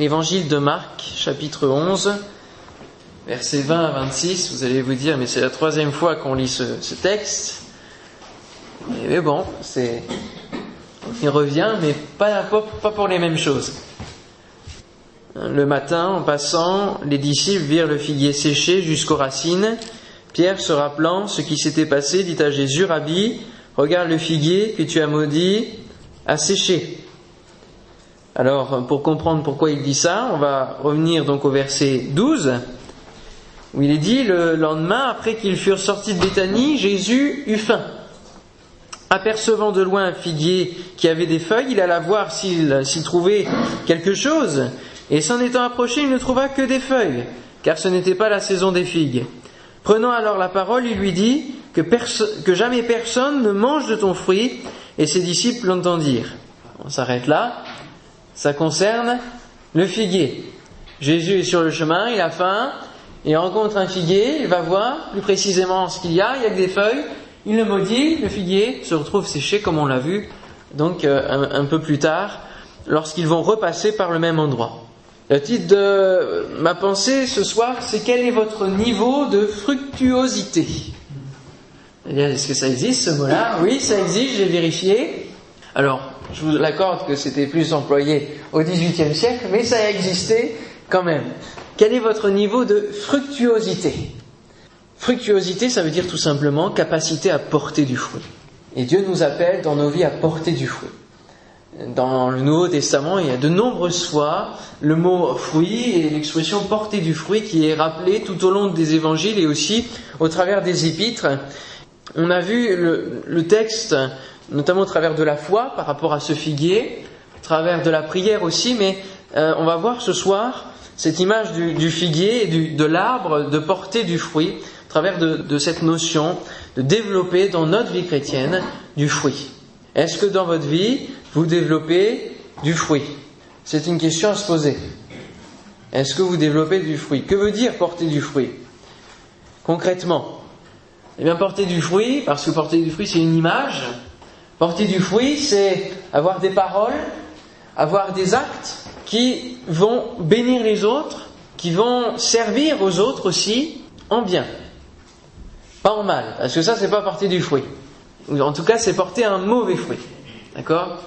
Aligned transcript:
L'évangile 0.00 0.48
de 0.48 0.56
Marc, 0.56 1.02
chapitre 1.14 1.68
11, 1.68 2.14
versets 3.26 3.60
20 3.60 3.84
à 3.84 3.90
26. 3.90 4.50
Vous 4.50 4.64
allez 4.64 4.80
vous 4.80 4.94
dire, 4.94 5.18
mais 5.18 5.26
c'est 5.26 5.42
la 5.42 5.50
troisième 5.50 5.92
fois 5.92 6.16
qu'on 6.16 6.32
lit 6.32 6.48
ce, 6.48 6.94
texte. 6.94 7.64
Mais 8.88 9.20
bon, 9.20 9.44
c'est, 9.60 10.02
il 11.22 11.28
revient, 11.28 11.74
mais 11.82 11.94
pas, 12.16 12.48
pas 12.80 12.92
pour 12.92 13.08
les 13.08 13.18
mêmes 13.18 13.36
choses. 13.36 13.74
Le 15.34 15.66
matin, 15.66 16.06
en 16.06 16.22
passant, 16.22 16.98
les 17.04 17.18
disciples 17.18 17.64
virent 17.64 17.86
le 17.86 17.98
figuier 17.98 18.32
séché 18.32 18.80
jusqu'aux 18.80 19.16
racines. 19.16 19.76
Pierre, 20.32 20.62
se 20.62 20.72
rappelant 20.72 21.28
ce 21.28 21.42
qui 21.42 21.58
s'était 21.58 21.84
passé, 21.84 22.24
dit 22.24 22.42
à 22.42 22.50
Jésus, 22.50 22.86
Rabbi, 22.86 23.42
regarde 23.76 24.08
le 24.08 24.16
figuier 24.16 24.72
que 24.72 24.82
tu 24.82 25.02
as 25.02 25.06
maudit 25.06 25.66
a 26.26 26.38
séché. 26.38 27.00
Alors, 28.36 28.86
pour 28.86 29.02
comprendre 29.02 29.42
pourquoi 29.42 29.70
il 29.70 29.82
dit 29.82 29.94
ça, 29.94 30.30
on 30.32 30.38
va 30.38 30.78
revenir 30.82 31.24
donc 31.24 31.44
au 31.44 31.50
verset 31.50 32.06
12, 32.10 32.52
où 33.74 33.82
il 33.82 33.90
est 33.90 33.98
dit, 33.98 34.22
le 34.22 34.54
lendemain, 34.54 35.08
après 35.10 35.34
qu'ils 35.34 35.56
furent 35.56 35.80
sortis 35.80 36.14
de 36.14 36.20
Béthanie, 36.20 36.78
Jésus 36.78 37.42
eut 37.46 37.58
faim. 37.58 37.80
Apercevant 39.10 39.72
de 39.72 39.82
loin 39.82 40.04
un 40.04 40.12
figuier 40.12 40.76
qui 40.96 41.08
avait 41.08 41.26
des 41.26 41.40
feuilles, 41.40 41.72
il 41.72 41.80
alla 41.80 41.98
voir 41.98 42.30
s'il 42.30 42.84
trouvait 43.02 43.46
quelque 43.86 44.14
chose, 44.14 44.70
et 45.10 45.20
s'en 45.20 45.40
étant 45.40 45.64
approché, 45.64 46.02
il 46.02 46.10
ne 46.10 46.18
trouva 46.18 46.48
que 46.48 46.62
des 46.62 46.78
feuilles, 46.78 47.24
car 47.64 47.78
ce 47.78 47.88
n'était 47.88 48.14
pas 48.14 48.28
la 48.28 48.40
saison 48.40 48.70
des 48.70 48.84
figues. 48.84 49.24
Prenant 49.82 50.12
alors 50.12 50.38
la 50.38 50.48
parole, 50.48 50.86
il 50.86 50.98
lui 50.98 51.12
dit 51.12 51.46
que, 51.72 51.80
que 51.80 52.54
jamais 52.54 52.84
personne 52.84 53.42
ne 53.42 53.50
mange 53.50 53.88
de 53.88 53.96
ton 53.96 54.14
fruit, 54.14 54.60
et 54.98 55.06
ses 55.06 55.20
disciples 55.20 55.66
l'entendirent. 55.66 56.32
On 56.84 56.90
s'arrête 56.90 57.26
là. 57.26 57.64
Ça 58.40 58.54
concerne 58.54 59.18
le 59.74 59.86
figuier. 59.86 60.50
Jésus 60.98 61.40
est 61.40 61.44
sur 61.44 61.60
le 61.60 61.70
chemin, 61.70 62.08
il 62.08 62.22
a 62.22 62.30
faim, 62.30 62.72
il 63.26 63.36
rencontre 63.36 63.76
un 63.76 63.86
figuier, 63.86 64.40
il 64.40 64.46
va 64.46 64.62
voir 64.62 65.10
plus 65.12 65.20
précisément 65.20 65.90
ce 65.90 66.00
qu'il 66.00 66.12
y 66.12 66.22
a, 66.22 66.36
il 66.38 66.44
y 66.44 66.46
a 66.46 66.50
que 66.50 66.56
des 66.56 66.68
feuilles, 66.68 67.04
il 67.44 67.58
le 67.58 67.66
maudit, 67.66 68.16
le 68.16 68.30
figuier 68.30 68.80
se 68.82 68.94
retrouve 68.94 69.26
séché 69.26 69.60
comme 69.60 69.76
on 69.76 69.84
l'a 69.84 69.98
vu 69.98 70.30
donc 70.72 71.04
euh, 71.04 71.50
un, 71.52 71.66
peu 71.66 71.82
plus 71.82 71.98
tard, 71.98 72.40
lorsqu'ils 72.86 73.26
vont 73.26 73.42
repasser 73.42 73.94
par 73.94 74.10
le 74.10 74.18
même 74.18 74.38
endroit. 74.38 74.84
Le 75.28 75.42
titre 75.42 75.66
de 75.66 76.46
ma 76.60 76.74
pensée 76.74 77.26
ce 77.26 77.44
soir, 77.44 77.76
c'est 77.80 78.00
quel 78.06 78.20
est 78.20 78.30
votre 78.30 78.68
niveau 78.68 79.26
de 79.26 79.44
fructuosité? 79.44 80.66
Est-ce 82.08 82.48
que 82.48 82.54
ça 82.54 82.68
existe 82.68 83.02
ce 83.02 83.10
mot-là? 83.10 83.58
Oui, 83.60 83.80
ça 83.80 84.00
existe, 84.00 84.36
j'ai 84.36 84.46
vérifié. 84.46 85.30
Alors, 85.74 86.09
je 86.32 86.42
vous 86.42 86.56
l'accorde 86.56 87.06
que 87.06 87.16
c'était 87.16 87.46
plus 87.46 87.72
employé 87.72 88.28
au 88.52 88.60
XVIIIe 88.60 89.14
siècle, 89.14 89.46
mais 89.50 89.64
ça 89.64 89.76
a 89.76 89.90
existé 89.90 90.56
quand 90.88 91.02
même. 91.02 91.24
Quel 91.76 91.94
est 91.94 92.00
votre 92.00 92.28
niveau 92.30 92.64
de 92.64 92.80
fructuosité? 92.80 93.92
Fructuosité, 94.96 95.70
ça 95.70 95.82
veut 95.82 95.90
dire 95.90 96.06
tout 96.06 96.18
simplement 96.18 96.70
capacité 96.70 97.30
à 97.30 97.38
porter 97.38 97.84
du 97.84 97.96
fruit. 97.96 98.22
Et 98.76 98.84
Dieu 98.84 99.04
nous 99.08 99.22
appelle 99.22 99.62
dans 99.62 99.74
nos 99.74 99.88
vies 99.88 100.04
à 100.04 100.10
porter 100.10 100.52
du 100.52 100.66
fruit. 100.66 100.90
Dans 101.94 102.30
le 102.30 102.40
Nouveau 102.40 102.68
Testament, 102.68 103.18
il 103.18 103.28
y 103.28 103.30
a 103.30 103.36
de 103.36 103.48
nombreuses 103.48 104.04
fois 104.04 104.58
le 104.80 104.96
mot 104.96 105.34
fruit 105.36 105.92
et 105.92 106.10
l'expression 106.10 106.64
porter 106.64 106.98
du 106.98 107.14
fruit 107.14 107.42
qui 107.42 107.66
est 107.66 107.74
rappelé 107.74 108.22
tout 108.22 108.44
au 108.44 108.50
long 108.50 108.66
des 108.66 108.94
évangiles 108.94 109.38
et 109.38 109.46
aussi 109.46 109.86
au 110.18 110.28
travers 110.28 110.62
des 110.62 110.86
épîtres. 110.86 111.28
On 112.16 112.30
a 112.30 112.40
vu 112.40 112.76
le, 112.76 113.46
texte, 113.46 113.96
notamment 114.50 114.82
au 114.82 114.86
travers 114.86 115.14
de 115.14 115.22
la 115.22 115.36
foi 115.36 115.72
par 115.76 115.86
rapport 115.86 116.12
à 116.12 116.20
ce 116.20 116.32
figuier, 116.32 117.04
au 117.36 117.42
travers 117.42 117.82
de 117.82 117.90
la 117.90 118.02
prière 118.02 118.42
aussi, 118.42 118.74
mais 118.78 118.98
euh, 119.36 119.54
on 119.58 119.64
va 119.64 119.76
voir 119.76 120.00
ce 120.00 120.12
soir 120.12 120.66
cette 120.96 121.18
image 121.18 121.52
du, 121.52 121.90
figuier 121.90 122.44
et 122.44 122.74
de 122.74 122.84
l'arbre 122.84 123.48
de 123.48 123.58
porter 123.58 124.04
du 124.04 124.18
fruit 124.18 124.56
à 124.86 124.90
travers 124.90 125.18
de, 125.18 125.58
cette 125.58 125.80
notion 125.80 126.36
de 126.76 126.82
développer 126.82 127.48
dans 127.48 127.64
notre 127.64 127.90
vie 127.90 128.04
chrétienne 128.04 128.62
du 128.98 129.08
fruit. 129.08 129.48
Est-ce 129.94 130.18
que 130.18 130.26
dans 130.26 130.44
votre 130.44 130.66
vie, 130.66 131.08
vous 131.32 131.46
développez 131.46 132.32
du 132.64 132.74
fruit? 132.74 133.04
C'est 133.64 133.86
une 133.86 133.98
question 133.98 134.28
à 134.28 134.34
se 134.34 134.46
poser. 134.46 134.76
Est-ce 135.92 136.14
que 136.14 136.20
vous 136.20 136.36
développez 136.36 136.80
du 136.80 136.98
fruit? 136.98 137.22
Que 137.22 137.34
veut 137.34 137.50
dire 137.50 137.78
porter 137.78 138.04
du 138.04 138.20
fruit? 138.20 138.50
Concrètement, 139.64 140.42
eh 141.18 141.24
bien 141.24 141.36
porter 141.36 141.64
du 141.64 141.80
fruit, 141.80 142.22
parce 142.26 142.44
que 142.44 142.50
porter 142.50 142.82
du 142.82 142.90
fruit 142.90 143.06
c'est 143.06 143.20
une 143.20 143.36
image, 143.36 143.84
porter 144.60 144.84
du 144.84 145.00
fruit 145.00 145.38
c'est 145.38 145.90
avoir 146.12 146.38
des 146.38 146.50
paroles, 146.50 146.92
avoir 147.76 148.12
des 148.12 148.34
actes 148.34 148.84
qui 149.06 149.56
vont 149.66 150.04
bénir 150.20 150.62
les 150.62 150.84
autres, 150.84 151.28
qui 151.56 151.72
vont 151.72 152.18
servir 152.18 152.80
aux 152.82 153.00
autres 153.00 153.26
aussi 153.26 153.80
en 154.10 154.22
bien. 154.22 154.44
Pas 155.82 155.92
en 155.92 156.04
mal, 156.04 156.36
parce 156.38 156.54
que 156.54 156.62
ça, 156.62 156.76
c'est 156.76 156.90
pas 156.90 157.00
porter 157.00 157.26
du 157.26 157.40
fruit. 157.40 157.64
En 158.30 158.52
tout 158.52 158.62
cas, 158.62 158.76
c'est 158.76 158.94
porter 158.94 159.24
un 159.24 159.38
mauvais 159.38 159.76
fruit. 159.76 159.98
D'accord? 160.54 160.98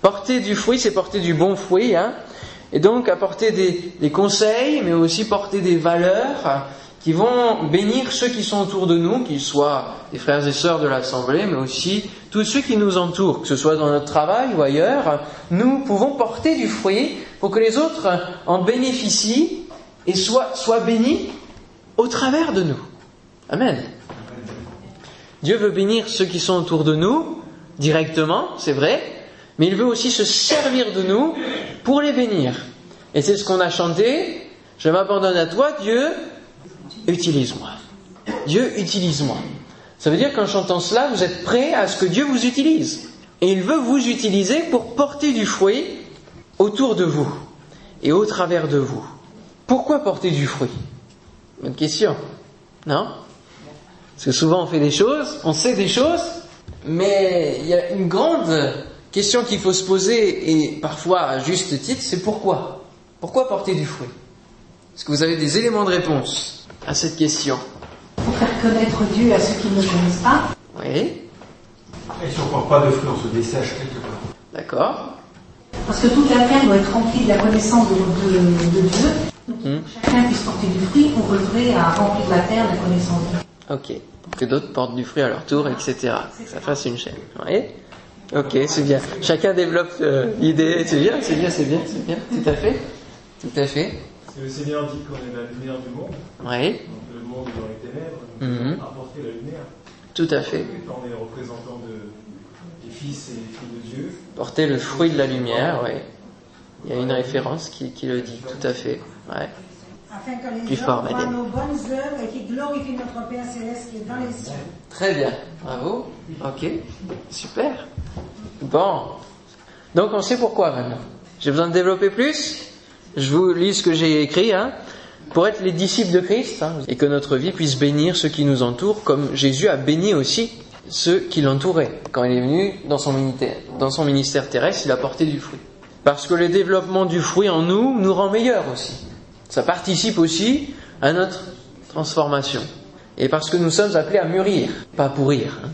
Porter 0.00 0.40
du 0.40 0.56
fruit, 0.56 0.80
c'est 0.80 0.92
porter 0.92 1.20
du 1.20 1.34
bon 1.34 1.54
fruit, 1.54 1.94
hein 1.94 2.14
et 2.72 2.80
donc 2.80 3.08
apporter 3.08 3.52
des, 3.52 3.92
des, 4.00 4.10
conseils, 4.10 4.80
mais 4.82 4.92
aussi 4.92 5.28
porter 5.28 5.60
des 5.60 5.76
valeurs 5.76 6.66
qui 7.02 7.12
vont 7.12 7.64
bénir 7.64 8.12
ceux 8.12 8.28
qui 8.28 8.44
sont 8.44 8.60
autour 8.60 8.86
de 8.86 8.96
nous, 8.96 9.24
qu'ils 9.24 9.40
soient 9.40 9.96
des 10.12 10.18
frères 10.18 10.46
et 10.46 10.52
sœurs 10.52 10.78
de 10.78 10.86
l'Assemblée, 10.86 11.46
mais 11.46 11.56
aussi 11.56 12.04
tous 12.30 12.44
ceux 12.44 12.60
qui 12.60 12.76
nous 12.76 12.96
entourent, 12.96 13.42
que 13.42 13.48
ce 13.48 13.56
soit 13.56 13.76
dans 13.76 13.90
notre 13.90 14.04
travail 14.04 14.50
ou 14.56 14.62
ailleurs. 14.62 15.20
Nous 15.50 15.80
pouvons 15.80 16.16
porter 16.16 16.56
du 16.56 16.68
fruit 16.68 17.16
pour 17.40 17.50
que 17.50 17.58
les 17.58 17.76
autres 17.76 18.08
en 18.46 18.62
bénéficient 18.62 19.64
et 20.06 20.14
soient, 20.14 20.54
soient 20.54 20.80
bénis 20.80 21.30
au 21.96 22.06
travers 22.06 22.52
de 22.52 22.62
nous. 22.62 22.80
Amen. 23.48 23.82
Dieu 25.42 25.56
veut 25.56 25.70
bénir 25.70 26.08
ceux 26.08 26.24
qui 26.24 26.38
sont 26.38 26.54
autour 26.54 26.84
de 26.84 26.94
nous, 26.94 27.42
directement, 27.78 28.50
c'est 28.58 28.72
vrai, 28.72 29.02
mais 29.58 29.66
il 29.66 29.74
veut 29.74 29.84
aussi 29.84 30.12
se 30.12 30.24
servir 30.24 30.92
de 30.94 31.02
nous 31.02 31.34
pour 31.82 32.00
les 32.00 32.12
bénir. 32.12 32.54
Et 33.14 33.22
c'est 33.22 33.36
ce 33.36 33.44
qu'on 33.44 33.60
a 33.60 33.70
chanté, 33.70 34.46
je 34.78 34.88
m'abandonne 34.88 35.36
à 35.36 35.46
toi, 35.46 35.72
Dieu, 35.80 36.12
utilise-moi. 37.06 37.70
Dieu, 38.46 38.78
utilise-moi. 38.78 39.36
Ça 39.98 40.10
veut 40.10 40.16
dire 40.16 40.32
qu'en 40.32 40.46
chantant 40.46 40.80
cela, 40.80 41.10
vous 41.14 41.22
êtes 41.22 41.44
prêt 41.44 41.72
à 41.74 41.86
ce 41.86 41.96
que 41.96 42.06
Dieu 42.06 42.24
vous 42.24 42.44
utilise. 42.44 43.10
Et 43.40 43.52
il 43.52 43.62
veut 43.62 43.78
vous 43.78 44.08
utiliser 44.08 44.60
pour 44.70 44.94
porter 44.94 45.32
du 45.32 45.46
fruit 45.46 45.84
autour 46.58 46.94
de 46.94 47.04
vous 47.04 47.32
et 48.02 48.12
au 48.12 48.24
travers 48.24 48.68
de 48.68 48.78
vous. 48.78 49.04
Pourquoi 49.66 50.00
porter 50.00 50.30
du 50.30 50.46
fruit? 50.46 50.70
Bonne 51.62 51.74
question. 51.74 52.16
Non? 52.86 53.08
Parce 54.14 54.24
que 54.24 54.32
souvent 54.32 54.64
on 54.64 54.66
fait 54.66 54.80
des 54.80 54.90
choses, 54.90 55.40
on 55.44 55.52
sait 55.52 55.74
des 55.74 55.88
choses, 55.88 56.22
mais 56.84 57.58
il 57.60 57.66
y 57.66 57.74
a 57.74 57.90
une 57.90 58.08
grande 58.08 58.74
question 59.10 59.44
qu'il 59.44 59.58
faut 59.58 59.72
se 59.72 59.84
poser, 59.84 60.50
et 60.52 60.80
parfois 60.80 61.22
à 61.22 61.38
juste 61.38 61.80
titre, 61.80 62.02
c'est 62.02 62.22
pourquoi? 62.22 62.84
Pourquoi 63.20 63.48
porter 63.48 63.74
du 63.74 63.86
fruit? 63.86 64.08
Est-ce 64.94 65.04
que 65.04 65.12
vous 65.12 65.22
avez 65.22 65.36
des 65.36 65.58
éléments 65.58 65.84
de 65.84 65.90
réponse? 65.90 66.61
À 66.86 66.94
cette 66.94 67.16
question 67.16 67.58
Pour 68.16 68.34
faire 68.36 68.60
connaître 68.60 69.02
Dieu 69.14 69.32
à 69.32 69.38
ceux 69.38 69.60
qui 69.60 69.68
ne 69.68 69.82
le 69.82 69.88
connaissent 69.88 70.22
pas. 70.22 70.54
Oui. 70.78 71.22
Et 72.24 72.30
si 72.30 72.40
on 72.40 72.46
ne 72.46 72.50
porte 72.50 72.68
pas 72.68 72.86
de 72.86 72.90
fruit, 72.90 73.08
on 73.12 73.22
se 73.22 73.28
dessèche 73.28 73.74
quelque 73.76 74.00
part. 74.00 74.20
D'accord. 74.52 75.14
Parce 75.86 76.00
que 76.00 76.08
toute 76.08 76.30
la 76.30 76.46
terre 76.48 76.64
doit 76.64 76.76
être 76.76 76.92
remplie 76.92 77.24
de 77.24 77.28
la 77.28 77.38
connaissance 77.38 77.88
de, 77.88 77.94
Dieu. 77.94 79.08
Hmm. 79.48 79.78
chacun 80.02 80.22
puisse 80.24 80.42
porter 80.42 80.66
du 80.68 80.78
fruit, 80.86 81.10
on 81.16 81.20
voudrait 81.20 81.74
à 81.74 81.90
remplir 81.90 82.28
la 82.30 82.38
terre 82.40 82.64
de 82.70 82.76
la 82.76 82.82
connaissance 82.82 83.20
de 83.20 83.28
Dieu. 83.30 83.38
Ok 83.70 84.02
que 84.38 84.44
d'autres 84.44 84.72
portent 84.72 84.94
du 84.94 85.04
fruit 85.04 85.22
à 85.22 85.28
leur 85.28 85.44
tour, 85.44 85.68
etc. 85.68 86.14
ça 86.46 86.60
fasse 86.60 86.84
une 86.84 86.96
chaîne. 86.96 87.14
Oui 87.44 87.62
Ok, 88.34 88.56
c'est 88.66 88.82
bien. 88.82 88.98
Chacun 89.20 89.52
développe 89.52 89.90
euh, 90.00 90.32
l'idée. 90.40 90.84
C'est 90.86 91.00
bien, 91.00 91.18
c'est 91.20 91.34
bien, 91.34 91.50
c'est 91.50 91.64
bien, 91.64 91.80
c'est 91.84 92.06
bien. 92.06 92.16
Tout 92.30 92.48
à 92.48 92.54
fait. 92.54 92.78
Tout 93.42 93.60
à 93.60 93.66
fait. 93.66 93.92
Le 94.40 94.48
Seigneur 94.48 94.90
dit 94.92 94.98
qu'on 95.00 95.16
est 95.16 95.36
la 95.36 95.50
lumière 95.50 95.78
du 95.78 95.90
monde. 95.90 96.14
Oui. 96.44 96.72
Donc 96.72 97.14
le 97.14 97.20
monde 97.20 97.48
est 97.48 97.60
dans 97.60 97.68
les 97.68 97.90
ténèbres. 97.90 98.18
Mm 98.40 98.80
apporter 98.80 99.22
la 99.22 99.30
lumière. 99.30 99.64
Tout 100.14 100.28
à 100.30 100.40
fait. 100.40 100.64
on 100.88 101.10
est 101.10 101.14
représentant 101.14 101.80
de, 101.86 102.86
des 102.86 102.94
fils 102.94 103.30
et 103.30 103.32
des 103.34 103.40
filles 103.40 103.82
de 103.82 103.96
Dieu. 103.96 104.12
Porter 104.36 104.66
le 104.66 104.78
fruit 104.78 105.10
de 105.10 105.18
la 105.18 105.26
lumière, 105.26 105.80
oui. 105.84 105.98
Il 106.84 106.90
y 106.90 106.98
a 106.98 107.00
une 107.00 107.12
référence 107.12 107.68
qui, 107.68 107.92
qui 107.92 108.06
le 108.06 108.20
dit, 108.22 108.40
tout 108.46 108.66
à 108.66 108.74
fait. 108.74 109.00
Ouais 109.30 109.48
afin 110.14 110.36
que 110.36 110.54
les 110.54 110.60
Plus 110.76 110.82
hommes 110.86 111.06
voient 111.08 111.26
nos 111.26 111.44
bonnes 111.44 111.90
œuvres 111.90 112.22
et 112.22 112.28
qui 112.28 112.44
glorifient 112.44 112.96
notre 112.96 113.28
Père 113.28 113.44
Céleste 113.46 113.90
qui 113.90 113.96
est 113.98 114.08
dans 114.08 114.16
les 114.16 114.32
cieux. 114.32 114.52
Très 114.90 115.14
bien, 115.14 115.32
bravo. 115.62 116.06
Ok, 116.44 116.66
super. 117.30 117.86
Bon, 118.60 119.02
donc 119.94 120.10
on 120.12 120.22
sait 120.22 120.36
pourquoi 120.36 120.70
maintenant. 120.72 120.98
J'ai 121.40 121.50
besoin 121.50 121.68
de 121.68 121.72
développer 121.72 122.10
plus? 122.10 122.71
Je 123.16 123.30
vous 123.30 123.52
lis 123.52 123.74
ce 123.74 123.82
que 123.82 123.92
j'ai 123.92 124.22
écrit, 124.22 124.52
hein 124.52 124.72
pour 125.32 125.46
être 125.46 125.62
les 125.62 125.72
disciples 125.72 126.12
de 126.12 126.20
Christ, 126.20 126.62
hein, 126.62 126.74
et 126.88 126.96
que 126.96 127.06
notre 127.06 127.36
vie 127.36 127.52
puisse 127.52 127.78
bénir 127.78 128.16
ceux 128.16 128.28
qui 128.28 128.44
nous 128.44 128.62
entourent, 128.62 129.02
comme 129.02 129.34
Jésus 129.34 129.68
a 129.68 129.76
béni 129.76 130.14
aussi 130.14 130.52
ceux 130.88 131.20
qui 131.20 131.40
l'entouraient. 131.40 132.00
Quand 132.10 132.24
il 132.24 132.32
est 132.32 132.40
venu 132.40 132.80
dans 132.88 132.98
son, 132.98 133.12
ministère, 134.04 134.48
terrestre, 134.50 134.82
il 134.84 134.92
a 134.92 134.96
porté 134.96 135.24
du 135.24 135.40
fruit. 135.40 135.60
parce 136.04 136.26
que 136.26 136.34
le 136.34 136.48
développement 136.48 137.06
du 137.06 137.20
fruit 137.20 137.48
en 137.48 137.62
nous 137.62 137.98
nous 137.98 138.12
rend 138.12 138.30
meilleurs 138.30 138.64
aussi. 138.72 139.06
Ça 139.48 139.62
participe 139.62 140.18
aussi 140.18 140.74
à 141.00 141.12
notre 141.12 141.44
transformation. 141.88 142.60
Et 143.16 143.28
parce 143.28 143.50
que 143.50 143.56
nous 143.56 143.70
sommes 143.70 143.94
appelés 143.96 144.18
à 144.18 144.24
mûrir, 144.24 144.70
pas 144.96 145.08
pourrir, 145.08 145.60
hein. 145.64 145.68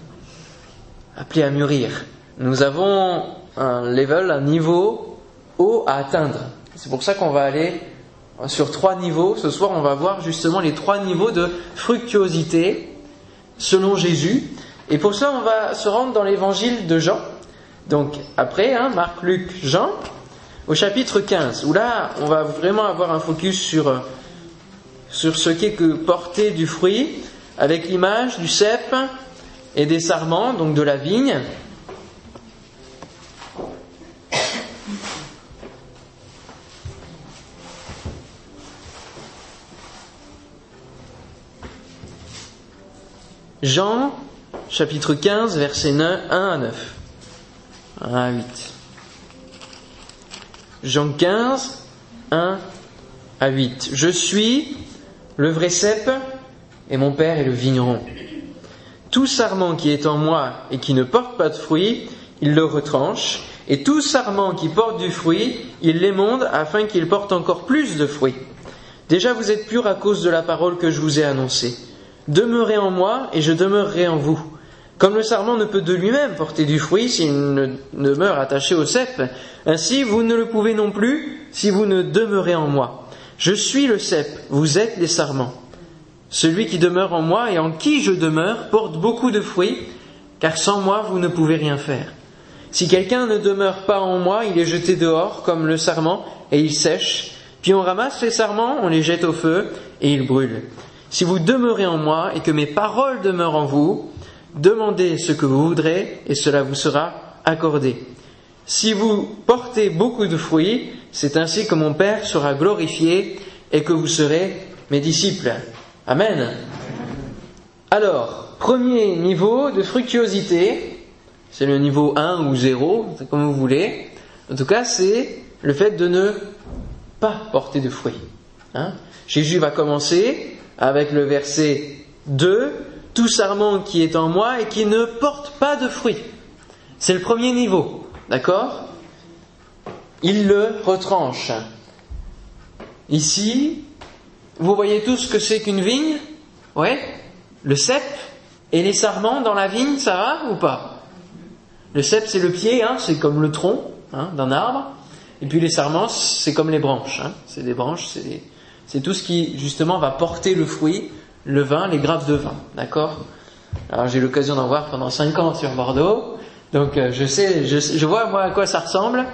appelés 1.17 1.43
à 1.44 1.50
mûrir. 1.50 2.05
Nous 2.38 2.62
avons 2.62 3.25
un 3.56 3.90
level, 3.90 4.31
un 4.31 4.40
niveau 4.40 5.19
haut 5.58 5.85
à 5.87 5.94
atteindre. 5.94 6.40
C'est 6.81 6.91
pour 6.91 7.03
ça 7.03 7.15
qu'on 7.15 7.31
va 7.31 7.43
aller 7.43 7.81
sur 8.47 8.71
trois 8.71 8.95
niveaux. 8.95 9.35
Ce 9.35 9.51
soir, 9.51 9.73
on 9.75 9.81
va 9.81 9.95
voir 9.95 10.21
justement 10.21 10.61
les 10.61 10.75
trois 10.75 10.99
niveaux 10.99 11.33
de 11.33 11.51
fructuosité 11.75 12.89
selon 13.59 13.97
Jésus. 13.97 14.45
Et 14.89 14.97
pour 14.99 15.13
cela, 15.13 15.33
on 15.33 15.41
va 15.41 15.75
se 15.75 15.89
rendre 15.89 16.13
dans 16.13 16.23
l'évangile 16.23 16.87
de 16.87 17.01
Jean. 17.01 17.19
Donc 17.89 18.15
après, 18.37 18.75
hein, 18.75 18.91
Marc, 18.95 19.25
Luc, 19.25 19.57
Jean, 19.65 19.91
au 20.69 20.77
chapitre 20.77 21.19
15, 21.19 21.65
où 21.65 21.73
là, 21.73 22.11
on 22.21 22.27
va 22.27 22.45
vraiment 22.45 22.85
avoir 22.85 23.11
un 23.11 23.19
focus 23.19 23.61
sur, 23.61 24.01
sur 25.11 25.37
ce 25.37 25.51
qu'est 25.51 25.73
que 25.73 25.95
porter 25.95 26.53
du 26.53 26.69
fruit, 26.69 27.25
avec 27.59 27.89
l'image 27.89 28.39
du 28.39 28.47
cep 28.47 28.95
et 29.75 29.85
des 29.85 29.99
sarments, 29.99 30.53
donc 30.53 30.75
de 30.75 30.83
la 30.83 30.97
vigne. 30.97 31.41
Jean, 43.61 44.15
chapitre 44.69 45.15
15, 45.15 45.59
versets 45.59 45.91
1 45.91 46.01
à 46.31 46.59
9. 46.59 46.95
1 48.03 48.15
à 48.15 48.31
8. 48.31 48.45
Jean 50.85 51.09
15, 51.09 51.83
1 52.31 52.59
à 53.41 53.49
8. 53.49 53.91
Je 53.93 54.09
suis 54.09 54.77
le 55.37 55.51
vrai 55.51 55.71
cep 55.71 56.09
et 56.89 56.97
mon 56.97 57.11
Père 57.11 57.37
est 57.37 57.45
le 57.45 57.51
vigneron. 57.51 57.99
Tout 59.11 59.27
sarment 59.27 59.75
qui 59.75 59.91
est 59.91 60.07
en 60.07 60.19
moi 60.19 60.53
et 60.71 60.79
qui 60.79 60.95
ne 60.95 61.03
porte 61.03 61.37
pas 61.37 61.49
de 61.49 61.57
fruit, 61.57 62.09
il 62.41 62.55
le 62.55 62.65
retranche, 62.65 63.43
et 63.67 63.83
tout 63.83 64.01
sarment 64.01 64.55
qui 64.55 64.69
porte 64.69 65.01
du 65.01 65.11
fruit, 65.11 65.57
il 65.83 65.99
l'émonde 65.99 66.49
afin 66.53 66.85
qu'il 66.85 67.09
porte 67.09 67.33
encore 67.33 67.67
plus 67.67 67.97
de 67.97 68.07
fruits. 68.07 68.37
Déjà 69.09 69.33
vous 69.33 69.51
êtes 69.51 69.67
purs 69.67 69.89
à 69.89 69.95
cause 69.95 70.23
de 70.23 70.31
la 70.31 70.43
parole 70.43 70.79
que 70.79 70.93
je 70.93 71.01
vous 71.01 71.19
ai 71.19 71.25
annoncée. 71.25 71.88
Demeurez 72.29 72.77
en 72.77 72.91
moi 72.91 73.29
et 73.33 73.41
je 73.41 73.53
demeurerai 73.53 74.07
en 74.07 74.17
vous. 74.17 74.39
Comme 74.99 75.15
le 75.15 75.23
sarment 75.23 75.57
ne 75.57 75.65
peut 75.65 75.81
de 75.81 75.95
lui-même 75.95 76.35
porter 76.35 76.65
du 76.65 76.79
fruit 76.79 77.09
s'il 77.09 77.33
ne 77.55 77.69
demeure 77.95 78.39
attaché 78.39 78.75
au 78.75 78.85
cep, 78.85 79.23
ainsi 79.65 80.03
vous 80.03 80.23
ne 80.23 80.35
le 80.35 80.47
pouvez 80.47 80.75
non 80.75 80.91
plus 80.91 81.49
si 81.53 81.71
vous 81.71 81.87
ne 81.87 82.03
demeurez 82.03 82.55
en 82.55 82.67
moi. 82.67 83.09
Je 83.39 83.53
suis 83.53 83.87
le 83.87 83.99
cep, 83.99 84.27
vous 84.51 84.79
êtes 84.79 84.99
les 84.99 85.07
sarments. 85.07 85.55
Celui 86.31 86.67
qui 86.67 86.79
demeure 86.79 87.15
en 87.15 87.23
moi 87.23 87.51
et 87.51 87.59
en 87.59 87.73
qui 87.73 88.03
je 88.03 88.13
demeure 88.13 88.69
porte 88.71 89.01
beaucoup 89.01 89.31
de 89.31 89.41
fruits, 89.41 89.79
car 90.41 90.59
sans 90.59 90.81
moi 90.81 91.07
vous 91.09 91.19
ne 91.19 91.29
pouvez 91.29 91.57
rien 91.57 91.79
faire. 91.79 92.13
Si 92.71 92.89
quelqu'un 92.89 93.27
ne 93.27 93.39
demeure 93.39 93.87
pas 93.87 94.01
en 94.01 94.19
moi, 94.19 94.43
il 94.45 94.59
est 94.59 94.67
jeté 94.67 94.97
dehors 94.97 95.43
comme 95.45 95.67
le 95.67 95.79
sarment 95.79 96.27
et 96.53 96.61
il 96.61 96.75
sèche. 96.75 97.31
Puis 97.63 97.73
on 97.73 97.81
ramasse 97.81 98.21
les 98.21 98.31
sarments, 98.31 98.79
on 98.83 98.89
les 98.89 99.03
jette 99.03 99.25
au 99.25 99.33
feu 99.33 99.69
et 100.03 100.13
ils 100.13 100.27
brûlent. 100.27 100.65
Si 101.11 101.25
vous 101.25 101.39
demeurez 101.39 101.87
en 101.87 101.97
moi 101.97 102.33
et 102.35 102.41
que 102.41 102.51
mes 102.51 102.67
paroles 102.67 103.21
demeurent 103.23 103.57
en 103.57 103.65
vous, 103.65 104.11
demandez 104.55 105.19
ce 105.19 105.33
que 105.33 105.47
vous 105.47 105.67
voudrez 105.67 106.21
et 106.27 106.35
cela 106.35 106.63
vous 106.63 106.75
sera 106.75 107.13
accordé. 107.45 108.05
Si 108.67 108.93
vous 108.93 109.27
portez 109.47 109.89
beaucoup 109.89 110.27
de 110.27 110.37
fruits, 110.37 110.91
c'est 111.11 111.39
ainsi 111.39 111.67
que 111.67 111.75
mon 111.75 111.95
Père 111.95 112.27
sera 112.27 112.53
glorifié 112.53 113.41
et 113.73 113.83
que 113.83 113.95
vous 113.95 114.07
serez 114.07 114.55
mes 114.91 115.01
disciples. 115.01 115.53
Amen. 116.07 116.55
Alors, 117.91 118.57
premier 118.59 119.17
niveau 119.17 119.71
de 119.71 119.83
fructuosité, 119.83 120.99
c'est 121.51 121.65
le 121.65 121.79
niveau 121.79 122.13
1 122.17 122.47
ou 122.47 122.55
0, 122.55 123.15
c'est 123.17 123.31
comme 123.31 123.45
vous 123.45 123.55
voulez. 123.55 124.09
En 124.53 124.55
tout 124.55 124.67
cas, 124.67 124.85
c'est 124.85 125.39
le 125.63 125.73
fait 125.73 125.93
de 125.93 126.07
ne 126.07 126.33
pas 127.21 127.41
porter 127.51 127.81
de 127.81 127.89
fruits. 127.89 128.21
Hein 128.75 128.93
Jésus 129.27 129.59
va 129.59 129.71
commencer 129.71 130.58
avec 130.79 131.13
le 131.13 131.25
verset 131.25 131.97
2, 132.27 132.73
tout 133.15 133.29
sarment 133.29 133.81
qui 133.81 134.03
est 134.03 134.17
en 134.17 134.29
moi 134.29 134.61
et 134.61 134.69
qui 134.69 134.87
ne 134.87 135.05
porte 135.05 135.53
pas 135.59 135.77
de 135.77 135.89
fruits. 135.89 136.23
C'est 136.99 137.15
le 137.15 137.21
premier 137.21 137.53
niveau, 137.53 138.07
d'accord? 138.29 138.85
Il 140.23 140.47
le 140.47 140.77
retranche. 140.85 141.53
Ici, 143.09 143.85
vous 144.59 144.75
voyez 144.75 145.03
tous 145.03 145.17
ce 145.17 145.33
que 145.33 145.39
c'est 145.39 145.61
qu'une 145.61 145.81
vigne? 145.81 146.17
Ouais 146.75 146.99
Le 147.63 147.77
cep 147.77 148.03
et 148.71 148.83
les 148.83 148.93
sarments 148.93 149.41
dans 149.41 149.55
la 149.55 149.69
vigne, 149.69 149.99
ça 149.99 150.17
va 150.17 150.51
ou 150.53 150.57
pas? 150.57 151.03
Le 151.95 152.03
cep, 152.03 152.25
c'est 152.27 152.39
le 152.39 152.53
pied, 152.53 152.83
hein, 152.83 152.97
c'est 152.99 153.19
comme 153.19 153.41
le 153.41 153.51
tronc 153.51 153.91
hein, 154.13 154.31
d'un 154.37 154.53
arbre. 154.53 154.93
Et 155.41 155.47
puis 155.47 155.61
les 155.61 155.71
sarments, 155.71 156.09
c'est 156.09 156.53
comme 156.53 156.71
les 156.71 156.79
branches. 156.79 157.21
Hein, 157.25 157.33
c'est 157.47 157.65
des 157.65 157.75
branches, 157.75 158.07
c'est 158.09 158.23
des, 158.23 158.43
c'est 158.88 159.02
tout 159.02 159.12
ce 159.12 159.23
qui 159.23 159.56
justement 159.58 159.99
va 159.99 160.11
porter 160.11 160.55
le 160.55 160.64
fruit, 160.64 161.11
le 161.44 161.62
vin, 161.62 161.87
les 161.88 161.99
grappes 161.99 162.26
de 162.26 162.35
vin. 162.35 162.55
D'accord? 162.75 163.19
Alors 163.93 164.08
j'ai 164.08 164.19
l'occasion 164.19 164.56
d'en 164.56 164.67
voir 164.67 164.87
pendant 164.90 165.11
cinq 165.11 165.38
ans 165.38 165.55
sur 165.55 165.70
Bordeaux, 165.75 166.38
donc 166.73 166.96
euh, 166.96 167.12
je 167.12 167.26
sais, 167.26 167.67
je, 167.67 168.06
vois 168.06 168.31
moi 168.31 168.44
à 168.44 168.50
quoi 168.50 168.67
ça 168.67 168.81
ressemble. 168.81 169.26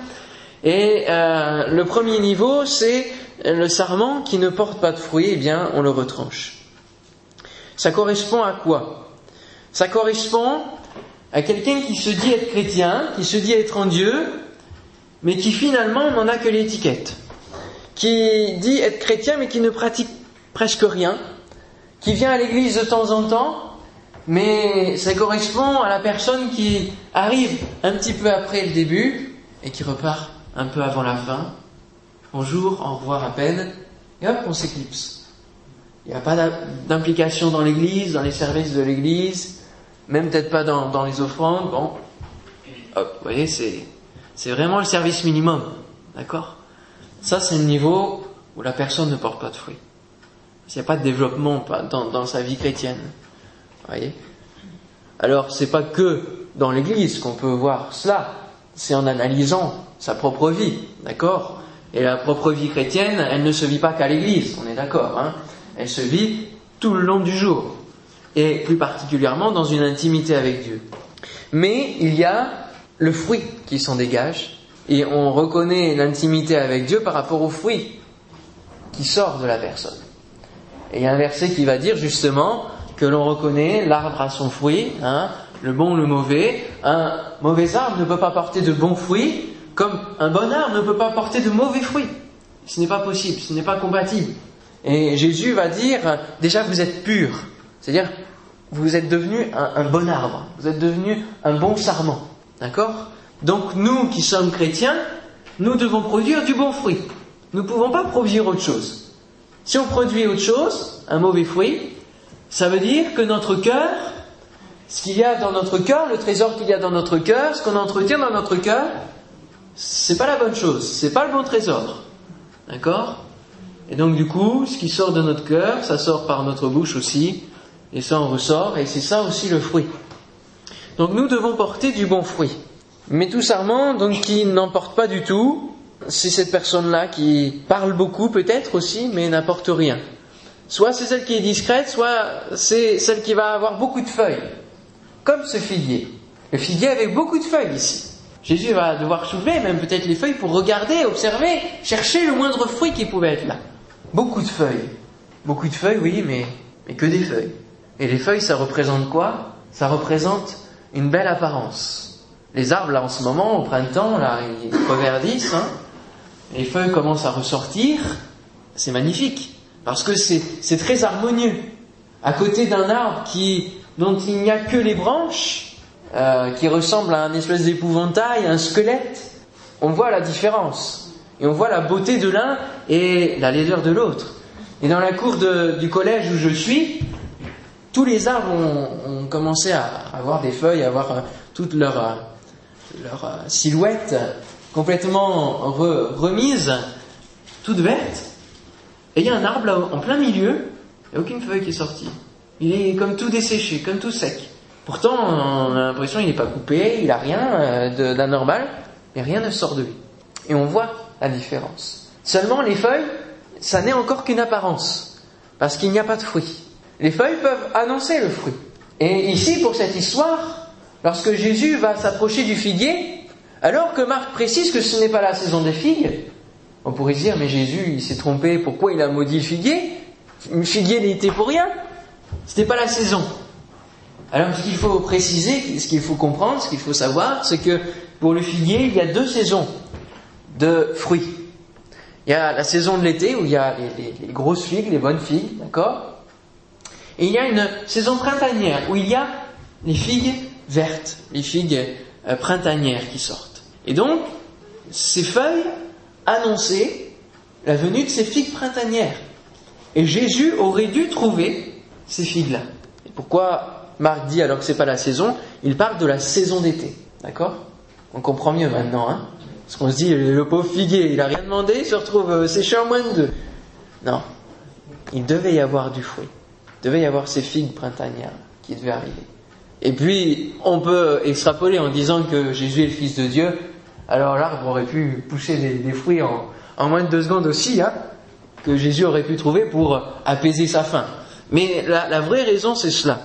Et 0.65 1.05
euh, 1.09 1.69
le 1.69 1.85
premier 1.85 2.19
niveau, 2.19 2.67
c'est 2.67 3.07
le 3.45 3.69
sarment 3.69 4.23
qui 4.23 4.39
ne 4.39 4.49
porte 4.49 4.81
pas 4.81 4.91
de 4.91 4.99
fruit, 4.99 5.29
eh 5.31 5.37
bien 5.37 5.71
on 5.75 5.83
le 5.83 5.91
retranche. 5.91 6.59
Ça 7.77 7.93
correspond 7.93 8.43
à 8.43 8.53
quoi? 8.53 9.09
Ça 9.73 9.87
correspond 9.87 10.63
à 11.33 11.43
quelqu'un 11.43 11.81
qui 11.81 11.95
se 11.95 12.11
dit 12.11 12.33
être 12.33 12.51
chrétien, 12.51 13.05
qui 13.17 13.25
se 13.25 13.37
dit 13.37 13.53
être 13.53 13.77
en 13.77 13.87
Dieu, 13.87 14.13
mais 15.23 15.37
qui 15.37 15.53
finalement 15.53 16.11
n'en 16.11 16.27
a 16.27 16.39
que 16.39 16.49
l'étiquette 16.49 17.17
qui 17.95 18.55
dit 18.59 18.79
être 18.79 18.99
chrétien 18.99 19.37
mais 19.39 19.49
qui 19.49 19.61
ne 19.61 19.71
pratique 19.71 20.09
presque 20.53 20.85
rien, 20.85 21.19
qui 22.01 22.15
vient 22.15 22.31
à 22.31 22.39
l'église 22.39 22.79
de 22.79 22.85
temps 22.85 23.11
en 23.11 23.29
temps, 23.29 23.75
mais 24.27 24.97
ça 24.97 25.15
correspond 25.15 25.81
à 25.81 25.89
la 25.89 26.01
personne 26.01 26.51
qui 26.51 26.93
arrive 27.13 27.59
un 27.83 27.93
petit 27.93 28.13
peu 28.13 28.31
après 28.31 28.67
le 28.67 28.73
début 28.73 29.35
et 29.63 29.71
qui 29.71 29.83
repart 29.83 30.31
un 30.57 30.67
peu 30.67 30.83
avant 30.83 31.03
la 31.03 31.17
fin. 31.17 31.53
Bonjour, 32.33 32.81
au 32.81 32.97
revoir 32.97 33.25
à 33.25 33.31
peine, 33.31 33.73
et 34.21 34.29
hop, 34.29 34.39
on 34.47 34.53
s'éclipse. 34.53 35.31
Il 36.07 36.13
n'y 36.13 36.17
a 36.17 36.21
pas 36.21 36.37
d'implication 36.89 37.51
dans 37.51 37.63
l'église, 37.63 38.13
dans 38.13 38.23
les 38.23 38.33
services 38.33 38.75
de 38.75 38.83
l'église, 38.83 39.63
même 40.09 40.31
peut-être 40.31 40.51
pas 40.51 40.65
dans, 40.65 41.05
les 41.05 41.21
offrandes. 41.21 41.71
Bon, 41.71 41.93
hop, 42.97 43.17
vous 43.19 43.23
voyez, 43.23 43.47
c'est 43.47 44.51
vraiment 44.51 44.79
le 44.79 44.85
service 44.85 45.25
minimum, 45.25 45.63
d'accord? 46.15 46.54
Ça, 47.25 47.41
c'est 47.41 47.57
le 47.57 47.65
niveau 47.65 48.23
où 48.55 48.61
la 48.61 48.73
personne 48.73 49.11
ne 49.11 49.17
porte 49.17 49.41
pas 49.41 49.49
de 49.49 49.57
fruits. 49.57 49.79
Il 50.69 50.79
n'y 50.79 50.81
a 50.83 50.85
pas 50.85 50.99
de 50.99 51.03
développement 51.03 51.65
dans, 51.91 52.27
sa 52.27 52.43
vie 52.43 52.57
chrétienne. 52.57 53.01
Voyez? 53.89 54.13
Alors, 55.19 55.51
c'est 55.51 55.71
pas 55.71 55.83
que 55.83 56.47
dans 56.55 56.71
l'Église 56.71 57.21
qu'on 57.21 57.33
peut 57.33 57.51
voir 57.51 57.95
cela. 57.95 58.35
C'est 58.75 58.95
en 58.95 59.07
analysant 59.07 59.87
sa 59.99 60.15
propre 60.15 60.51
vie, 60.51 60.75
d'accord? 61.03 61.63
Et 61.95 62.03
la 62.03 62.19
propre 62.19 62.53
vie 62.53 62.69
chrétienne, 62.69 63.19
elle 63.31 63.43
ne 63.43 63.53
se 63.53 63.65
vit 63.65 63.79
pas 63.79 63.95
qu'à 63.95 64.07
l'Église, 64.07 64.59
on 64.63 64.71
est 64.71 64.75
d'accord. 64.75 65.19
Hein? 65.19 65.33
Elle 65.79 65.89
se 65.89 66.03
vit 66.03 66.49
tout 66.79 66.93
le 66.93 67.01
long 67.01 67.21
du 67.21 67.35
jour, 67.35 67.75
et 68.37 68.59
plus 68.67 68.77
particulièrement 68.77 69.51
dans 69.51 69.65
une 69.65 69.83
intimité 69.83 70.35
avec 70.35 70.63
Dieu. 70.63 70.83
Mais 71.53 71.97
il 72.01 72.15
y 72.15 72.25
a 72.25 72.51
le 72.99 73.13
fruit 73.13 73.45
qui 73.65 73.79
s'en 73.79 73.95
dégage, 73.95 74.64
et 74.89 75.05
on 75.05 75.33
reconnaît 75.33 75.95
l'intimité 75.95 76.57
avec 76.57 76.87
Dieu 76.87 77.01
par 77.01 77.15
rapport 77.15 77.43
au 77.43 77.49
fruit 77.49 78.01
qui 78.93 79.05
sort 79.05 79.39
de 79.39 79.47
la 79.47 79.57
personne. 79.57 79.99
Et 80.93 80.99
il 80.99 81.03
y 81.03 81.07
a 81.07 81.13
un 81.13 81.19
verset 81.19 81.51
qui 81.51 81.65
va 81.65 81.79
dire 81.79 81.97
justement 81.97 82.67
que 82.97 83.05
l'on 83.07 83.25
reconnaît 83.25 83.87
l'arbre 83.87 84.21
à 84.21 84.31
son 84.31 84.51
fruit, 84.51 84.93
hein, 85.03 85.31
le 85.63 85.73
bon, 85.73 85.95
le 85.95 86.07
mauvais. 86.07 86.65
Un 86.85 87.21
mauvais 87.43 87.75
arbre 87.75 87.99
ne 87.99 88.05
peut 88.05 88.19
pas 88.19 88.31
porter 88.31 88.61
de 88.61 88.73
bons 88.73 88.95
fruits, 88.95 89.55
comme 89.75 89.99
un 90.21 90.31
bon 90.31 90.53
arbre 90.53 90.77
ne 90.77 90.83
peut 90.83 90.97
pas 90.97 91.11
porter 91.11 91.41
de 91.41 91.51
mauvais 91.51 91.81
fruits. 91.81 92.09
Ce 92.67 92.81
n'est 92.81 92.87
pas 92.87 93.01
possible, 93.01 93.41
ce 93.41 93.53
n'est 93.53 93.63
pas 93.63 93.77
compatible. 93.77 94.33
Et 94.85 95.17
Jésus 95.17 95.53
va 95.53 95.69
dire, 95.69 96.01
déjà 96.41 96.63
vous 96.63 96.81
êtes 96.81 97.03
purs, 97.03 97.41
c'est-à-dire 97.81 98.11
vous 98.71 98.97
êtes 98.97 99.09
devenu 99.09 99.51
un, 99.55 99.83
un 99.83 99.91
bon 99.91 100.09
arbre, 100.09 100.47
vous 100.59 100.69
êtes 100.69 100.79
devenu 100.79 101.25
un 101.43 101.59
bon 101.59 101.77
sarment, 101.77 102.29
d'accord? 102.61 103.09
Donc 103.43 103.75
nous 103.75 104.09
qui 104.09 104.23
sommes 104.23 104.51
chrétiens, 104.51 104.97
nous 105.59 105.77
devons 105.77 106.03
produire 106.03 106.45
du 106.45 106.55
bon 106.55 106.73
fruit. 106.73 106.99
Nous 107.53 107.63
ne 107.63 107.67
pouvons 107.67 107.91
pas 107.91 108.05
produire 108.05 108.47
autre 108.47 108.61
chose. 108.61 109.13
Si 109.65 109.79
on 109.79 109.85
produit 109.85 110.27
autre 110.27 110.41
chose, 110.41 111.03
un 111.09 111.19
mauvais 111.19 111.45
fruit, 111.45 111.81
ça 112.51 112.69
veut 112.69 112.81
dire 112.81 113.15
que 113.15 113.23
notre 113.23 113.55
cœur, 113.57 113.91
ce 114.89 115.03
qu'il 115.03 115.17
y 115.17 115.25
a 115.25 115.37
dans 115.37 115.53
notre 115.53 115.79
cœur, 115.79 116.09
le 116.09 116.19
trésor 116.19 116.57
qu'il 116.57 116.67
y 116.67 116.73
a 116.73 116.79
dans 116.79 116.91
notre 116.91 117.19
cœur, 117.19 117.57
ce 117.57 117.63
qu'on 117.63 117.77
entretient 117.77 118.19
dans 118.19 118.31
notre 118.31 118.57
cœur, 118.57 118.87
c'est 119.75 120.17
pas 120.17 120.27
la 120.27 120.37
bonne 120.37 120.55
chose, 120.55 120.87
c'est 120.87 121.13
pas 121.13 121.27
le 121.27 121.33
bon 121.33 121.43
trésor. 121.43 122.03
D'accord? 122.69 123.25
Et 123.91 123.97
donc 123.97 124.17
du 124.17 124.27
coup, 124.27 124.67
ce 124.67 124.79
qui 124.79 124.89
sort 124.89 125.13
de 125.13 125.23
notre 125.23 125.45
cœur, 125.45 125.85
ça 125.85 125.99
sort 125.99 126.27
par 126.27 126.43
notre 126.45 126.69
bouche 126.69 126.97
aussi, 126.97 127.45
et 127.93 128.01
ça 128.01 128.19
en 128.19 128.29
ressort, 128.29 128.79
et 128.79 128.87
c'est 128.87 129.01
ça 129.01 129.23
aussi 129.23 129.49
le 129.49 129.61
fruit. 129.61 129.87
Donc 130.97 131.13
nous 131.13 131.29
devons 131.29 131.55
porter 131.57 131.93
du 131.93 132.07
bon 132.07 132.23
fruit. 132.23 132.57
Mais 133.09 133.29
tout 133.29 133.43
sarment, 133.43 133.95
donc 133.95 134.21
qui 134.21 134.47
n'en 134.47 134.71
porte 134.71 134.97
pas 134.97 135.07
du 135.07 135.23
tout, 135.23 135.73
c'est 136.09 136.31
cette 136.31 136.51
personne-là 136.51 137.09
qui 137.09 137.63
parle 137.69 137.93
beaucoup 137.93 138.31
peut-être 138.31 138.75
aussi, 138.75 139.11
mais 139.13 139.29
n'apporte 139.29 139.69
rien. 139.69 139.99
Soit 140.69 140.93
c'est 140.93 141.05
celle 141.05 141.25
qui 141.25 141.35
est 141.35 141.41
discrète, 141.41 141.89
soit 141.89 142.17
c'est 142.57 142.99
celle 142.99 143.23
qui 143.23 143.35
va 143.35 143.53
avoir 143.53 143.79
beaucoup 143.79 144.01
de 144.01 144.09
feuilles. 144.09 144.43
Comme 145.23 145.45
ce 145.45 145.59
figuier. 145.59 146.09
Le 146.53 146.59
figuier 146.59 146.89
avec 146.89 147.15
beaucoup 147.15 147.39
de 147.39 147.45
feuilles 147.45 147.75
ici. 147.75 148.11
Jésus 148.43 148.73
va 148.73 148.97
devoir 148.97 149.27
soulever 149.27 149.61
même 149.61 149.79
peut-être 149.79 150.07
les 150.07 150.15
feuilles 150.15 150.35
pour 150.35 150.53
regarder, 150.53 151.05
observer, 151.05 151.61
chercher 151.83 152.27
le 152.27 152.35
moindre 152.35 152.69
fruit 152.69 152.93
qui 152.93 153.07
pouvait 153.07 153.35
être 153.35 153.47
là. 153.47 153.57
Beaucoup 154.13 154.43
de 154.43 154.49
feuilles. 154.49 154.89
Beaucoup 155.45 155.69
de 155.69 155.75
feuilles, 155.75 155.99
oui, 156.01 156.23
mais, 156.27 156.47
mais 156.87 156.95
que 156.95 157.07
des 157.07 157.21
feuilles. 157.21 157.53
Et 157.99 158.07
les 158.07 158.19
feuilles, 158.19 158.41
ça 158.41 158.57
représente 158.57 159.09
quoi? 159.11 159.57
Ça 159.71 159.89
représente 159.89 160.57
une 160.95 161.11
belle 161.11 161.27
apparence. 161.27 162.14
Les 162.55 162.73
arbres, 162.73 162.93
là, 162.93 163.03
en 163.03 163.09
ce 163.09 163.23
moment, 163.23 163.61
au 163.61 163.65
printemps, 163.65 164.17
là, 164.19 164.39
ils 164.63 164.75
reverdissent, 164.89 165.55
hein. 165.55 165.67
les 166.57 166.65
feuilles 166.65 166.93
commencent 166.93 167.27
à 167.27 167.33
ressortir. 167.33 167.99
C'est 168.77 168.93
magnifique. 168.93 169.59
Parce 169.85 170.03
que 170.03 170.15
c'est 170.15 170.77
très 170.79 171.05
harmonieux. 171.05 171.55
À 172.23 172.33
côté 172.33 172.67
d'un 172.67 172.89
arbre 172.89 173.25
qui, 173.25 173.75
dont 173.99 174.19
il 174.19 174.43
n'y 174.43 174.51
a 174.51 174.59
que 174.59 174.77
les 174.77 174.95
branches, 174.95 175.77
euh, 176.15 176.53
qui 176.53 176.69
ressemble 176.69 177.13
à 177.13 177.25
un 177.25 177.35
espèce 177.35 177.65
d'épouvantail, 177.65 178.47
un 178.47 178.57
squelette, 178.57 179.33
on 179.81 179.91
voit 179.91 180.11
la 180.11 180.21
différence. 180.21 181.13
Et 181.41 181.47
on 181.47 181.53
voit 181.53 181.69
la 181.69 181.81
beauté 181.81 182.19
de 182.19 182.31
l'un 182.31 182.57
et 182.89 183.37
la 183.41 183.51
laideur 183.51 183.83
de 183.83 183.91
l'autre. 183.91 184.35
Et 184.81 184.89
dans 184.89 185.01
la 185.01 185.13
cour 185.13 185.37
du 185.37 185.91
collège 185.91 186.31
où 186.31 186.37
je 186.37 186.49
suis, 186.49 187.01
tous 187.93 188.05
les 188.05 188.29
arbres 188.29 188.53
ont, 188.53 189.27
commencé 189.27 189.73
à 189.73 189.85
avoir 190.13 190.41
des 190.41 190.53
feuilles, 190.53 190.83
à 190.85 190.89
avoir 190.89 191.11
euh, 191.11 191.21
toute 191.55 191.75
leur, 191.75 191.99
euh, 191.99 192.13
leur 193.03 193.45
silhouette 193.49 194.15
complètement 194.73 195.71
remise, 195.73 196.73
toute 197.63 197.79
verte. 197.79 198.25
Et 199.17 199.21
il 199.21 199.27
y 199.27 199.31
a 199.31 199.37
un 199.37 199.45
arbre 199.45 199.67
là, 199.67 199.79
en 199.93 199.99
plein 199.99 200.17
milieu, 200.17 200.67
il 201.13 201.19
n'y 201.19 201.19
a 201.19 201.21
aucune 201.21 201.41
feuille 201.41 201.63
qui 201.63 201.71
est 201.71 201.73
sortie. 201.73 202.09
Il 202.61 202.73
est 202.73 202.95
comme 202.97 203.17
tout 203.17 203.31
desséché, 203.31 203.81
comme 203.81 203.99
tout 203.99 204.11
sec. 204.11 204.51
Pourtant, 204.85 205.17
on 205.17 205.73
a 205.73 205.81
l'impression 205.81 206.19
qu'il 206.19 206.29
n'est 206.29 206.35
pas 206.35 206.47
coupé, 206.47 206.99
il 207.01 207.07
n'a 207.07 207.17
rien 207.17 207.55
euh, 207.55 208.15
d'anormal, 208.15 208.67
mais 209.15 209.23
rien 209.23 209.41
ne 209.41 209.51
sort 209.51 209.77
de 209.77 209.83
lui. 209.83 209.95
Et 210.49 210.55
on 210.55 210.67
voit 210.67 210.91
la 211.21 211.29
différence. 211.29 212.11
Seulement, 212.23 212.61
les 212.61 212.75
feuilles, 212.75 213.07
ça 213.61 213.81
n'est 213.81 213.93
encore 213.93 214.25
qu'une 214.25 214.41
apparence, 214.41 215.23
parce 215.59 215.77
qu'il 215.77 215.91
n'y 215.91 215.99
a 215.99 216.05
pas 216.05 216.17
de 216.17 216.23
fruit. 216.23 216.65
Les 217.01 217.11
feuilles 217.11 217.39
peuvent 217.41 217.71
annoncer 217.75 218.21
le 218.21 218.29
fruit. 218.29 218.55
Et 219.01 219.31
ici, 219.31 219.61
pour 219.63 219.75
cette 219.75 219.97
histoire, 219.97 220.64
lorsque 221.05 221.35
Jésus 221.35 221.77
va 221.77 221.97
s'approcher 221.97 222.45
du 222.45 222.57
figuier, 222.57 223.21
alors 223.63 223.93
que 223.93 224.03
Marc 224.03 224.33
précise 224.33 224.73
que 224.73 224.81
ce 224.81 224.99
n'est 224.99 225.09
pas 225.09 225.23
la 225.23 225.35
saison 225.35 225.63
des 225.63 225.73
figues, 225.73 226.11
on 226.85 226.93
pourrait 226.93 227.15
dire, 227.15 227.37
mais 227.39 227.49
Jésus, 227.49 227.93
il 227.93 228.03
s'est 228.03 228.17
trompé, 228.17 228.59
pourquoi 228.59 228.93
il 228.93 229.01
a 229.01 229.09
maudit 229.09 229.37
le 229.37 229.43
figuier? 229.43 229.93
Le 230.51 230.65
figuier 230.65 231.01
n'était 231.01 231.31
pour 231.31 231.49
rien. 231.49 231.67
C'était 232.47 232.67
pas 232.67 232.77
la 232.77 232.89
saison. 232.89 233.23
Alors, 234.33 234.55
ce 234.55 234.63
qu'il 234.63 234.77
faut 234.77 235.01
préciser, 235.01 235.79
ce 235.79 235.87
qu'il 235.87 236.01
faut 236.01 236.17
comprendre, 236.17 236.61
ce 236.61 236.69
qu'il 236.69 236.79
faut 236.79 236.93
savoir, 236.93 237.45
c'est 237.45 237.59
que 237.59 237.81
pour 238.21 238.35
le 238.35 238.43
figuier, 238.43 238.85
il 238.85 238.95
y 238.95 239.01
a 239.01 239.07
deux 239.07 239.27
saisons 239.27 239.67
de 240.59 240.93
fruits. 240.95 241.29
Il 242.27 242.31
y 242.31 242.35
a 242.35 242.53
la 242.53 242.65
saison 242.65 242.99
de 242.99 243.05
l'été 243.05 243.35
où 243.35 243.45
il 243.45 243.51
y 243.51 243.57
a 243.57 243.77
les, 243.79 244.33
grosses 244.33 244.65
figues, 244.65 244.91
les 244.91 244.99
bonnes 244.99 245.21
figues, 245.21 245.59
d'accord? 245.59 246.17
Et 247.19 247.27
il 247.27 247.33
y 247.33 247.39
a 247.39 247.49
une 247.49 247.69
saison 247.87 248.17
printanière 248.17 248.83
où 248.91 248.97
il 248.97 249.07
y 249.07 249.15
a 249.15 249.27
les 249.85 249.95
figues 249.95 250.35
vertes, 250.69 251.19
les 251.33 251.43
figues 251.43 251.79
euh, 252.29 252.37
printanières 252.37 253.09
qui 253.11 253.19
sortent. 253.19 253.63
Et 253.87 253.95
donc, 253.95 254.21
ces 254.91 255.23
feuilles 255.23 255.65
annoncer 256.27 257.13
la 257.67 257.77
venue 257.77 258.05
de 258.05 258.09
ces 258.09 258.25
figues 258.25 258.53
printanières. 258.53 259.17
Et 259.95 260.07
Jésus 260.07 260.55
aurait 260.55 260.89
dû 260.89 261.09
trouver 261.09 261.83
ces 262.07 262.25
figues-là. 262.25 262.61
Pourquoi 263.15 263.93
Marc 263.99 264.27
dit 264.27 264.43
alors 264.43 264.59
que 264.59 264.65
c'est 264.65 264.77
pas 264.77 264.85
la 264.85 264.97
saison 264.97 265.37
Il 265.63 265.77
parle 265.77 265.99
de 265.99 266.07
la 266.07 266.19
saison 266.19 266.61
d'été. 266.61 266.95
D'accord? 267.23 267.55
On 268.13 268.21
comprend 268.21 268.53
mieux 268.53 268.69
maintenant, 268.69 269.09
hein? 269.09 269.29
Parce 269.67 269.77
qu'on 269.77 269.91
se 269.91 269.97
dit, 269.97 270.15
le 270.15 270.47
pauvre 270.47 270.69
figuier, 270.71 271.13
il 271.13 271.21
a 271.21 271.27
rien 271.27 271.43
demandé, 271.43 271.75
il 271.79 271.87
se 271.87 271.95
retrouve 271.95 272.31
euh, 272.31 272.47
séché 272.47 272.77
en 272.77 272.85
moins 272.85 273.03
de 273.03 273.15
deux. 273.15 273.31
Non. 274.05 274.21
Il 275.13 275.25
devait 275.25 275.55
y 275.55 275.61
avoir 275.61 275.91
du 275.91 276.03
fruit. 276.03 276.29
Il 276.83 276.85
devait 276.85 277.01
y 277.01 277.07
avoir 277.07 277.29
ces 277.29 277.41
figues 277.41 277.73
printanières 277.75 278.33
qui 278.63 278.75
devaient 278.75 278.91
arriver. 278.91 279.23
Et 279.85 279.93
puis, 279.93 280.55
on 280.65 280.81
peut 280.81 281.21
extrapoler 281.25 281.79
en 281.79 281.91
disant 281.91 282.23
que 282.23 282.55
Jésus 282.55 282.83
est 282.83 282.87
le 282.87 282.93
Fils 282.93 283.17
de 283.17 283.27
Dieu, 283.27 283.59
alors 284.09 284.37
l'arbre 284.37 284.67
aurait 284.67 284.87
pu 284.87 285.23
pousser 285.29 285.57
des, 285.57 285.93
fruits 285.93 286.23
en, 286.23 286.89
moins 286.89 287.05
de 287.05 287.09
deux 287.09 287.23
secondes 287.23 287.47
aussi, 287.47 287.83
hein, 287.83 287.93
que 288.65 288.79
Jésus 288.79 289.05
aurait 289.05 289.23
pu 289.25 289.37
trouver 289.37 289.67
pour 289.67 290.01
apaiser 290.25 290.67
sa 290.67 290.85
faim. 290.85 291.05
Mais 291.53 291.85
la, 291.87 292.21
vraie 292.21 292.45
raison, 292.45 292.75
c'est 292.75 292.91
cela. 292.91 293.21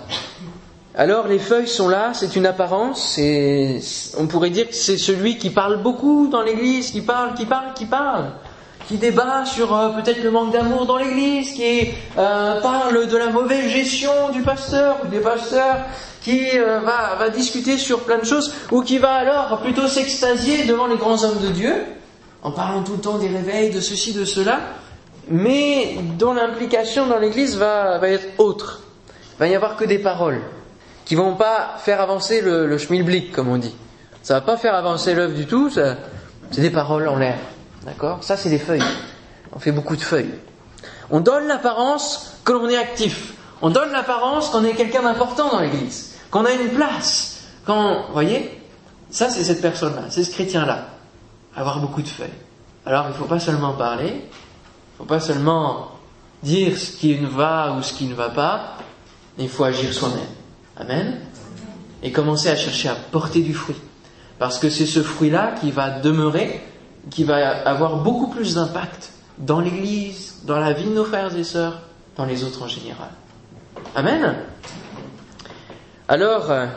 Alors 0.96 1.28
les 1.28 1.39
feuilles 1.39 1.68
sont 1.68 1.88
là, 1.88 2.12
c'est 2.13 2.36
une 2.36 2.46
apparence, 2.46 3.18
et 3.18 3.80
on 4.18 4.28
pourrait 4.28 4.50
dire 4.50 4.68
que 4.68 4.75
c'est 4.75 4.98
celui 4.98 5.38
qui 5.38 5.51
parle 5.51 5.82
beaucoup 5.82 6.28
dans 6.28 6.42
l'Église, 6.42 6.92
qui 6.92 7.01
parle, 7.01 7.36
qui 7.36 7.46
parle, 7.46 7.74
qui 7.74 7.86
parle, 7.86 8.32
qui 8.89 8.98
débat 8.98 9.46
sur 9.46 9.75
euh, 9.75 9.89
peut-être 9.89 10.24
le 10.24 10.31
manque 10.31 10.51
d'amour 10.51 10.88
dans 10.88 10.98
l'Église, 10.98 11.51
qui 11.51 11.89
euh, 12.17 12.60
parle 12.60 13.05
de 13.05 13.17
la 13.17 13.27
mauvaise 13.27 13.69
gestion 13.69 14.29
du 14.34 14.41
pasteur 14.41 14.98
ou 15.03 15.08
des 15.10 15.19
pasteurs, 15.19 15.86
qui 16.24 16.58
euh, 16.58 16.79
va, 16.79 17.29
discuter 17.29 17.77
sur 17.77 18.00
plein 18.00 18.17
de 18.17 18.25
choses, 18.25 18.51
ou 18.72 18.81
qui 18.81 18.98
va 18.98 19.13
alors 19.13 19.60
plutôt 19.62 19.88
s'extasier 19.88 20.65
devant 20.65 20.88
les 20.88 20.98
grands 20.98 21.24
hommes 21.24 21.38
de 21.39 21.50
Dieu, 21.50 21.72
en 22.41 22.50
parlant 22.50 22.81
tout 22.81 22.93
le 22.93 22.98
temps 22.98 23.19
des 23.19 23.27
réveils, 23.27 23.69
de 23.69 23.79
ceci, 23.79 24.12
de 24.12 24.25
cela, 24.25 24.60
mais 25.27 25.98
dont 26.17 26.34
l'implication 26.34 27.05
dans 27.05 27.19
l'Église 27.19 27.58
va, 27.58 28.00
va, 28.00 28.10
être 28.10 28.39
autre. 28.39 28.81
Il 29.36 29.39
va 29.39 29.48
y 29.50 29.55
avoir 29.55 29.75
que 29.75 29.86
des 29.86 30.00
paroles, 30.00 30.41
qui 31.05 31.13
vont 31.13 31.36
pas 31.36 31.75
faire 31.77 32.01
avancer 32.01 32.41
le, 32.41 32.65
le 32.65 32.77
schmilblick, 32.79 33.31
comme 33.34 33.50
on 33.50 33.58
dit. 33.58 33.75
Ça 34.24 34.34
va 34.34 34.41
pas 34.41 34.58
faire 34.58 34.74
avancer 34.74 35.13
l'œuvre 35.13 35.36
du 35.36 35.46
tout, 35.46 35.69
c'est 35.69 36.62
des 36.62 36.72
paroles 36.72 37.08
en 37.08 37.17
l'air. 37.17 37.38
D'accord? 37.89 38.24
Ça, 38.24 38.38
c'est 38.38 38.50
des 38.50 38.60
feuilles. 38.60 38.84
On 39.51 39.60
fait 39.60 39.72
beaucoup 39.72 39.96
de 39.96 40.01
feuilles. 40.01 40.34
On 41.10 41.19
donne 41.19 41.48
l'apparence 41.48 42.38
que 42.46 42.53
l'on 42.53 42.69
est 42.69 42.77
actif. 42.77 43.34
On 43.62 43.69
donne 43.69 43.91
l'apparence 43.91 44.50
qu'on 44.50 44.63
est 44.63 44.74
quelqu'un 44.74 45.01
d'important 45.01 45.50
dans 45.51 45.60
l'Église 45.60 46.10
qu'on 46.29 46.46
a 46.46 46.51
une 46.51 46.69
place. 46.69 47.43
Quand, 47.65 48.08
vous 48.08 48.13
voyez, 48.13 48.62
ça 49.10 49.29
c'est 49.29 49.43
cette 49.43 49.62
personne-là, 49.62 50.03
c'est 50.10 50.24
ce 50.24 50.31
chrétien-là, 50.31 50.88
avoir 51.55 51.79
beaucoup 51.79 52.01
de 52.01 52.08
feuilles. 52.08 52.29
Alors 52.86 53.05
il 53.05 53.10
ne 53.10 53.13
faut 53.13 53.25
pas 53.25 53.39
seulement 53.39 53.74
parler, 53.74 54.10
il 54.10 54.13
ne 54.13 54.98
faut 54.98 55.05
pas 55.05 55.19
seulement 55.19 55.91
dire 56.43 56.77
ce 56.77 56.91
qui 56.91 57.19
ne 57.19 57.27
va 57.27 57.75
ou 57.77 57.84
ce 57.84 57.93
qui 57.93 58.05
ne 58.05 58.15
va 58.15 58.29
pas, 58.29 58.77
il 59.38 59.50
faut 59.50 59.63
agir 59.63 59.93
soi-même. 59.93 60.19
Amen? 60.77 61.19
Et 62.01 62.12
commencer 62.12 62.50
à 62.50 62.55
chercher 62.55 62.89
à 62.89 62.96
porter 62.96 63.41
du 63.41 63.53
fruit. 63.53 63.75
Parce 64.38 64.58
que 64.58 64.69
c'est 64.69 64.86
ce 64.86 65.03
fruit-là 65.03 65.55
qui 65.60 65.72
va 65.72 65.89
demeurer, 65.89 66.63
qui 67.10 67.24
va 67.24 67.50
avoir 67.65 67.98
beaucoup 67.98 68.27
plus 68.27 68.56
d'impact 68.56 69.12
dans 69.38 69.60
l'Église, 69.60 70.36
dans 70.44 70.60
la 70.60 70.74
vie 70.74 70.86
de 70.86 70.94
nos 70.94 71.06
frères 71.06 71.36
et 71.36 71.44
sœurs, 71.44 71.82
dans 72.18 72.25
les 72.25 72.44
autres 72.44 72.63
en 72.63 72.68
général. 72.68 73.10
Amen. 73.96 74.36
Alors, 76.08 76.51
euh, 76.51 76.68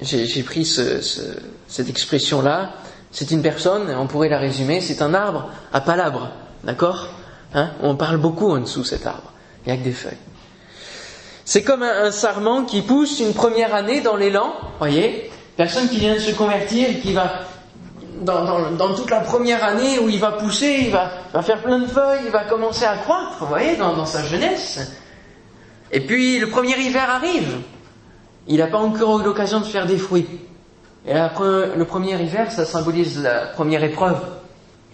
j'ai 0.00 0.42
pris 0.42 0.64
cette 0.64 1.88
expression-là. 1.88 2.74
C'est 3.10 3.30
une 3.30 3.42
personne, 3.42 3.94
on 3.94 4.06
pourrait 4.06 4.28
la 4.28 4.38
résumer, 4.38 4.80
c'est 4.80 5.02
un 5.02 5.12
arbre 5.12 5.50
à 5.72 5.80
palabre, 5.80 6.30
d'accord? 6.64 7.08
Hein? 7.54 7.70
On 7.82 7.94
parle 7.94 8.16
beaucoup 8.16 8.50
en 8.50 8.60
dessous 8.60 8.84
cet 8.84 9.06
arbre. 9.06 9.32
Il 9.64 9.72
n'y 9.72 9.78
a 9.78 9.80
que 9.80 9.84
des 9.84 9.92
feuilles. 9.92 10.16
C'est 11.44 11.62
comme 11.62 11.82
un, 11.82 12.10
sarment 12.10 12.64
qui 12.64 12.82
pousse 12.82 13.20
une 13.20 13.34
première 13.34 13.74
année 13.74 14.00
dans 14.00 14.16
l'élan, 14.16 14.54
voyez? 14.78 15.30
Personne 15.56 15.88
qui 15.88 15.98
vient 15.98 16.14
de 16.14 16.20
se 16.20 16.30
convertir, 16.32 17.00
qui 17.02 17.12
va 17.12 17.40
dans, 18.24 18.94
toute 18.94 19.10
la 19.10 19.20
première 19.20 19.62
année 19.64 19.98
où 19.98 20.08
il 20.08 20.18
va 20.18 20.32
pousser, 20.32 20.84
il 20.86 20.90
va, 20.90 21.42
faire 21.42 21.62
plein 21.62 21.78
de 21.78 21.86
feuilles, 21.86 22.22
il 22.24 22.30
va 22.30 22.44
commencer 22.44 22.84
à 22.84 22.96
croître, 22.96 23.36
vous 23.40 23.46
voyez, 23.46 23.76
dans 23.76 24.06
sa 24.06 24.22
jeunesse. 24.24 24.80
Et 25.92 26.00
puis 26.00 26.38
le 26.38 26.48
premier 26.48 26.78
hiver 26.78 27.08
arrive, 27.08 27.58
il 28.48 28.56
n'a 28.58 28.66
pas 28.66 28.78
encore 28.78 29.20
eu 29.20 29.24
l'occasion 29.24 29.60
de 29.60 29.66
faire 29.66 29.86
des 29.86 29.98
fruits. 29.98 30.26
Et 31.06 31.14
le 31.14 31.84
premier 31.84 32.20
hiver, 32.20 32.50
ça 32.50 32.64
symbolise 32.64 33.22
la 33.22 33.46
première 33.46 33.84
épreuve. 33.84 34.20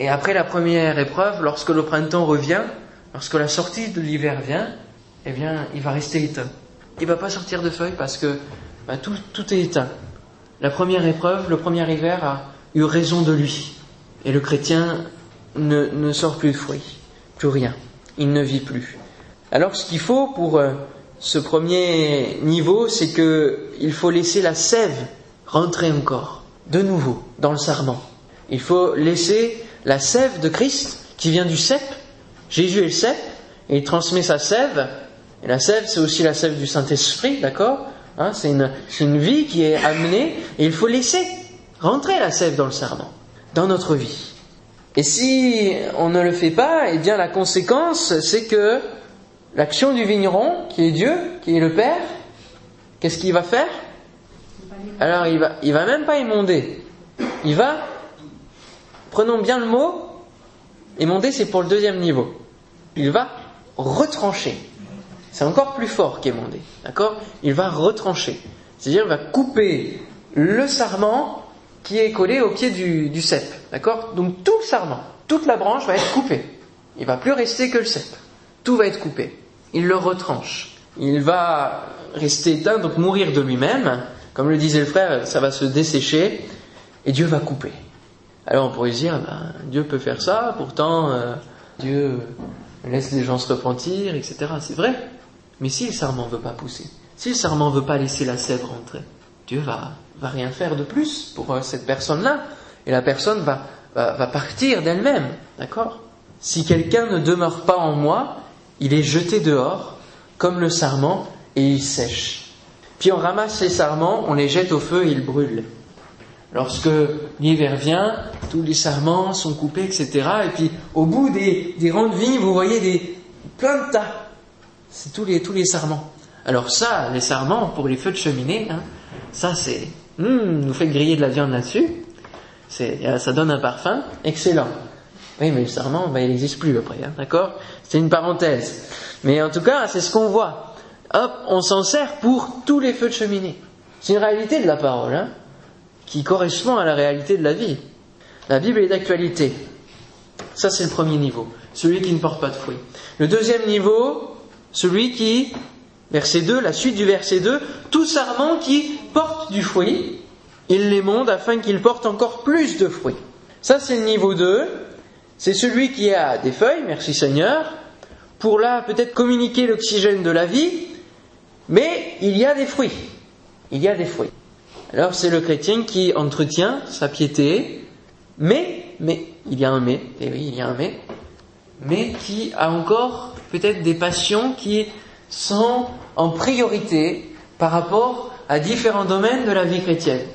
Et 0.00 0.08
après 0.08 0.34
la 0.34 0.44
première 0.44 0.98
épreuve, 0.98 1.42
lorsque 1.42 1.68
le 1.68 1.84
printemps 1.84 2.24
revient, 2.24 2.62
lorsque 3.14 3.34
la 3.34 3.48
sortie 3.48 3.88
de 3.88 4.00
l'hiver 4.00 4.40
vient, 4.40 4.68
eh 5.24 5.32
bien, 5.32 5.66
il 5.74 5.80
va 5.80 5.92
rester 5.92 6.22
éteint. 6.22 6.48
Il 7.00 7.06
ne 7.06 7.12
va 7.12 7.16
pas 7.16 7.30
sortir 7.30 7.62
de 7.62 7.70
feuilles 7.70 7.94
parce 7.96 8.16
que 8.16 8.38
bah, 8.86 8.96
tout, 8.96 9.14
tout 9.32 9.52
est 9.54 9.60
éteint. 9.60 9.88
La 10.60 10.70
première 10.70 11.06
épreuve, 11.06 11.48
le 11.48 11.58
premier 11.58 11.90
hiver 11.92 12.24
a 12.24 12.42
eu 12.74 12.84
raison 12.84 13.22
de 13.22 13.32
lui. 13.32 13.72
Et 14.24 14.32
le 14.32 14.40
chrétien 14.40 15.04
ne, 15.56 15.86
ne 15.86 16.12
sort 16.12 16.36
plus 16.36 16.52
de 16.52 16.56
fruits, 16.56 16.98
plus 17.36 17.48
rien. 17.48 17.74
Il 18.18 18.32
ne 18.32 18.42
vit 18.42 18.60
plus. 18.60 18.98
Alors 19.52 19.76
ce 19.76 19.86
qu'il 19.86 20.00
faut 20.00 20.28
pour 20.28 20.58
euh, 20.58 20.72
ce 21.20 21.38
premier 21.38 22.38
niveau, 22.42 22.88
c'est 22.88 23.08
que 23.08 23.70
il 23.80 23.92
faut 23.92 24.10
laisser 24.10 24.42
la 24.42 24.54
sève 24.54 25.06
rentrer 25.46 25.90
encore, 25.90 26.44
de 26.66 26.82
nouveau, 26.82 27.22
dans 27.38 27.52
le 27.52 27.58
sarment. 27.58 28.02
Il 28.50 28.60
faut 28.60 28.94
laisser 28.94 29.64
la 29.84 29.98
sève 29.98 30.40
de 30.40 30.48
Christ 30.48 31.00
qui 31.16 31.30
vient 31.30 31.46
du 31.46 31.56
cep. 31.56 31.80
Jésus 32.50 32.80
est 32.80 32.84
le 32.84 32.90
cep, 32.90 33.16
et 33.70 33.78
il 33.78 33.84
transmet 33.84 34.22
sa 34.22 34.38
sève. 34.38 34.88
Et 35.42 35.46
la 35.46 35.58
sève, 35.58 35.84
c'est 35.86 36.00
aussi 36.00 36.22
la 36.22 36.34
sève 36.34 36.58
du 36.58 36.66
Saint-Esprit, 36.66 37.40
d'accord 37.40 37.86
hein, 38.18 38.32
C'est 38.32 38.50
une, 38.50 38.70
une 39.00 39.18
vie 39.18 39.46
qui 39.46 39.62
est 39.62 39.76
amenée, 39.76 40.36
et 40.58 40.66
il 40.66 40.72
faut 40.72 40.86
laisser 40.86 41.24
rentrer 41.80 42.18
la 42.18 42.30
sève 42.30 42.56
dans 42.56 42.66
le 42.66 42.72
sarment, 42.72 43.10
dans 43.54 43.66
notre 43.66 43.94
vie. 43.94 44.32
Et 44.96 45.02
si 45.02 45.74
on 45.96 46.08
ne 46.08 46.20
le 46.20 46.32
fait 46.32 46.50
pas, 46.50 46.90
eh 46.90 46.98
bien 46.98 47.16
la 47.16 47.28
conséquence, 47.28 48.18
c'est 48.20 48.46
que 48.46 48.80
l'action 49.54 49.94
du 49.94 50.04
vigneron, 50.04 50.66
qui 50.70 50.84
est 50.84 50.90
Dieu, 50.90 51.12
qui 51.42 51.56
est 51.56 51.60
le 51.60 51.74
Père, 51.74 52.00
qu'est-ce 53.00 53.18
qu'il 53.18 53.32
va 53.32 53.42
faire? 53.42 53.68
Alors 55.00 55.26
il 55.26 55.38
va, 55.38 55.52
il 55.62 55.72
va 55.72 55.86
même 55.86 56.04
pas 56.04 56.18
émonder. 56.18 56.84
Il 57.44 57.54
va, 57.54 57.76
prenons 59.10 59.40
bien 59.40 59.58
le 59.58 59.66
mot, 59.66 60.06
émonder 60.98 61.30
c'est 61.30 61.46
pour 61.46 61.62
le 61.62 61.68
deuxième 61.68 62.00
niveau. 62.00 62.34
Il 62.96 63.10
va 63.10 63.28
retrancher. 63.76 64.58
C'est 65.30 65.44
encore 65.44 65.74
plus 65.74 65.86
fort 65.86 66.20
qu'émonder, 66.20 66.60
d'accord? 66.84 67.20
Il 67.44 67.54
va 67.54 67.68
retrancher. 67.68 68.40
C'est-à-dire 68.78 69.04
il 69.04 69.08
va 69.08 69.18
couper 69.18 70.02
le 70.34 70.66
sarment 70.66 71.44
qui 71.82 71.98
est 71.98 72.12
collé 72.12 72.40
au 72.40 72.50
pied 72.50 72.70
du, 72.70 73.08
du 73.10 73.22
cep, 73.22 73.44
d'accord? 73.72 74.12
Donc 74.14 74.44
tout 74.44 74.56
le 74.60 74.66
sarment, 74.66 75.00
toute 75.26 75.46
la 75.46 75.56
branche 75.56 75.86
va 75.86 75.94
être 75.94 76.12
coupée. 76.12 76.44
Il 76.98 77.06
va 77.06 77.16
plus 77.16 77.32
rester 77.32 77.70
que 77.70 77.78
le 77.78 77.84
cep. 77.84 78.06
Tout 78.64 78.76
va 78.76 78.86
être 78.86 78.98
coupé. 78.98 79.38
Il 79.72 79.86
le 79.86 79.96
retranche. 79.96 80.72
Il 80.98 81.20
va 81.20 81.86
rester 82.14 82.54
éteint, 82.54 82.78
donc 82.78 82.98
mourir 82.98 83.32
de 83.32 83.40
lui-même. 83.40 84.02
Comme 84.34 84.50
le 84.50 84.56
disait 84.56 84.80
le 84.80 84.86
frère, 84.86 85.26
ça 85.26 85.40
va 85.40 85.50
se 85.50 85.64
dessécher 85.64 86.44
et 87.06 87.12
Dieu 87.12 87.26
va 87.26 87.38
couper. 87.38 87.72
Alors 88.46 88.66
on 88.66 88.72
pourrait 88.72 88.90
dire, 88.90 89.18
ben, 89.18 89.52
Dieu 89.70 89.84
peut 89.84 89.98
faire 89.98 90.22
ça, 90.22 90.54
pourtant 90.56 91.10
euh, 91.10 91.34
Dieu 91.78 92.20
laisse 92.84 93.12
les 93.12 93.24
gens 93.24 93.38
se 93.38 93.52
repentir, 93.52 94.14
etc. 94.14 94.46
C'est 94.60 94.76
vrai. 94.76 94.94
Mais 95.60 95.68
si 95.68 95.86
le 95.86 95.92
sarment 95.92 96.26
ne 96.26 96.30
veut 96.30 96.38
pas 96.38 96.50
pousser, 96.50 96.84
si 97.16 97.30
le 97.30 97.34
sarment 97.34 97.70
ne 97.70 97.74
veut 97.74 97.84
pas 97.84 97.98
laisser 97.98 98.24
la 98.24 98.38
sève 98.38 98.64
rentrer, 98.64 99.00
Dieu 99.48 99.60
va, 99.60 99.92
va 100.20 100.28
rien 100.28 100.50
faire 100.50 100.76
de 100.76 100.84
plus 100.84 101.32
pour 101.34 101.50
euh, 101.52 101.62
cette 101.62 101.86
personne-là. 101.86 102.40
Et 102.86 102.90
la 102.90 103.02
personne 103.02 103.40
va, 103.40 103.62
va, 103.94 104.12
va 104.12 104.26
partir 104.26 104.82
d'elle-même. 104.82 105.28
D'accord? 105.58 106.00
Si 106.40 106.64
quelqu'un 106.64 107.06
ne 107.06 107.18
demeure 107.18 107.62
pas 107.62 107.78
en 107.78 107.96
moi, 107.96 108.36
il 108.78 108.92
est 108.92 109.02
jeté 109.02 109.40
dehors, 109.40 109.96
comme 110.36 110.60
le 110.60 110.68
sarment, 110.68 111.26
et 111.56 111.62
il 111.62 111.82
sèche. 111.82 112.52
Puis 112.98 113.10
on 113.10 113.16
ramasse 113.16 113.60
les 113.60 113.70
sarments, 113.70 114.24
on 114.28 114.34
les 114.34 114.48
jette 114.48 114.70
au 114.70 114.80
feu 114.80 115.06
et 115.06 115.12
ils 115.12 115.24
brûlent. 115.24 115.64
Lorsque 116.52 116.88
l'hiver 117.40 117.76
vient, 117.76 118.16
tous 118.50 118.62
les 118.62 118.74
sarments 118.74 119.32
sont 119.32 119.54
coupés, 119.54 119.84
etc. 119.84 120.28
Et 120.46 120.48
puis 120.50 120.70
au 120.94 121.06
bout 121.06 121.30
des, 121.30 121.74
des 121.78 121.90
rangs 121.90 122.08
de 122.08 122.16
vignes, 122.16 122.38
vous 122.38 122.52
voyez 122.52 122.80
des 122.80 123.18
plein 123.56 123.86
de 123.86 123.92
tas. 123.92 124.28
C'est 124.90 125.12
tous 125.12 125.24
les, 125.24 125.42
tous 125.42 125.52
les 125.52 125.64
sarments. 125.64 126.10
Alors 126.44 126.70
ça, 126.70 127.10
les 127.12 127.20
sarments, 127.20 127.66
pour 127.66 127.88
les 127.88 127.96
feux 127.96 128.12
de 128.12 128.16
cheminée, 128.16 128.68
hein, 128.70 128.80
ça 129.32 129.54
c'est... 129.54 129.88
Hum, 130.18 130.64
nous 130.64 130.74
fait 130.74 130.88
griller 130.88 131.16
de 131.16 131.20
la 131.20 131.28
viande 131.28 131.52
là-dessus. 131.52 131.86
C'est, 132.68 133.18
ça 133.18 133.32
donne 133.32 133.50
un 133.50 133.60
parfum 133.60 134.02
excellent. 134.24 134.68
Oui, 135.40 135.52
mais 135.52 135.60
le 135.60 135.66
sarment, 135.68 136.08
ben, 136.08 136.20
il 136.20 136.30
n'existe 136.30 136.58
plus 136.58 136.76
après, 136.76 136.96
hein, 137.04 137.12
d'accord? 137.16 137.52
C'est 137.84 137.98
une 137.98 138.10
parenthèse. 138.10 138.88
Mais 139.24 139.40
en 139.40 139.50
tout 139.50 139.60
cas, 139.60 139.86
c'est 139.86 140.00
ce 140.00 140.10
qu'on 140.12 140.28
voit. 140.28 140.74
Hop, 141.14 141.32
on 141.46 141.62
s'en 141.62 141.82
sert 141.82 142.16
pour 142.16 142.62
tous 142.66 142.80
les 142.80 142.92
feux 142.92 143.08
de 143.08 143.14
cheminée. 143.14 143.56
C'est 144.00 144.14
une 144.14 144.18
réalité 144.18 144.60
de 144.60 144.66
la 144.66 144.76
parole, 144.76 145.14
hein, 145.14 145.28
qui 146.06 146.24
correspond 146.24 146.76
à 146.76 146.84
la 146.84 146.94
réalité 146.94 147.36
de 147.36 147.44
la 147.44 147.52
vie. 147.52 147.76
La 148.48 148.58
Bible 148.58 148.80
est 148.80 148.88
d'actualité. 148.88 149.52
Ça, 150.54 150.70
c'est 150.70 150.84
le 150.84 150.90
premier 150.90 151.16
niveau, 151.16 151.46
celui 151.72 152.00
qui 152.02 152.12
ne 152.12 152.18
porte 152.18 152.40
pas 152.40 152.48
de 152.48 152.54
fruits. 152.54 152.76
Le 153.18 153.28
deuxième 153.28 153.66
niveau, 153.66 154.36
celui 154.72 155.12
qui, 155.12 155.52
verset 156.10 156.42
2, 156.42 156.60
la 156.60 156.72
suite 156.72 156.94
du 156.94 157.04
verset 157.04 157.40
2, 157.40 157.60
tout 157.90 158.04
sarment 158.04 158.58
qui 158.58 158.98
porte 159.12 159.52
du 159.52 159.62
fruit, 159.62 160.18
il 160.68 160.90
l'émonde 160.90 161.30
afin 161.30 161.58
qu'il 161.58 161.80
porte 161.80 162.06
encore 162.06 162.42
plus 162.42 162.78
de 162.78 162.88
fruits. 162.88 163.16
Ça, 163.62 163.80
c'est 163.80 163.96
le 163.96 164.04
niveau 164.04 164.34
2. 164.34 164.66
C'est 165.36 165.54
celui 165.54 165.92
qui 165.92 166.12
a 166.12 166.38
des 166.38 166.52
feuilles, 166.52 166.82
merci 166.86 167.14
Seigneur, 167.14 167.72
pour 168.38 168.58
là 168.58 168.82
peut-être 168.82 169.14
communiquer 169.14 169.66
l'oxygène 169.66 170.22
de 170.22 170.30
la 170.30 170.46
vie, 170.46 170.88
mais 171.68 172.14
il 172.20 172.36
y 172.36 172.44
a 172.44 172.54
des 172.54 172.66
fruits. 172.66 172.92
Il 173.70 173.80
y 173.80 173.88
a 173.88 173.94
des 173.94 174.04
fruits. 174.04 174.30
Alors 174.92 175.14
c'est 175.14 175.30
le 175.30 175.40
chrétien 175.40 175.82
qui 175.82 176.12
entretient 176.16 176.80
sa 176.86 177.08
piété, 177.08 177.84
mais, 178.38 178.84
mais, 179.00 179.26
il 179.50 179.60
y 179.60 179.64
a 179.64 179.70
un 179.70 179.80
mais, 179.80 180.00
et 180.20 180.28
oui, 180.28 180.46
il 180.48 180.54
y 180.54 180.60
a 180.60 180.68
un 180.68 180.74
mais, 180.74 180.98
mais 181.82 182.14
qui 182.24 182.52
a 182.56 182.70
encore 182.70 183.34
peut-être 183.52 183.82
des 183.82 183.94
passions 183.94 184.54
qui 184.54 184.86
sont 185.28 185.86
en 186.16 186.30
priorité 186.30 187.34
par 187.58 187.70
rapport 187.70 188.34
à 188.48 188.58
différents 188.58 189.04
domaines 189.04 189.46
de 189.46 189.52
la 189.52 189.64
vie 189.64 189.82
chrétienne. 189.82 190.26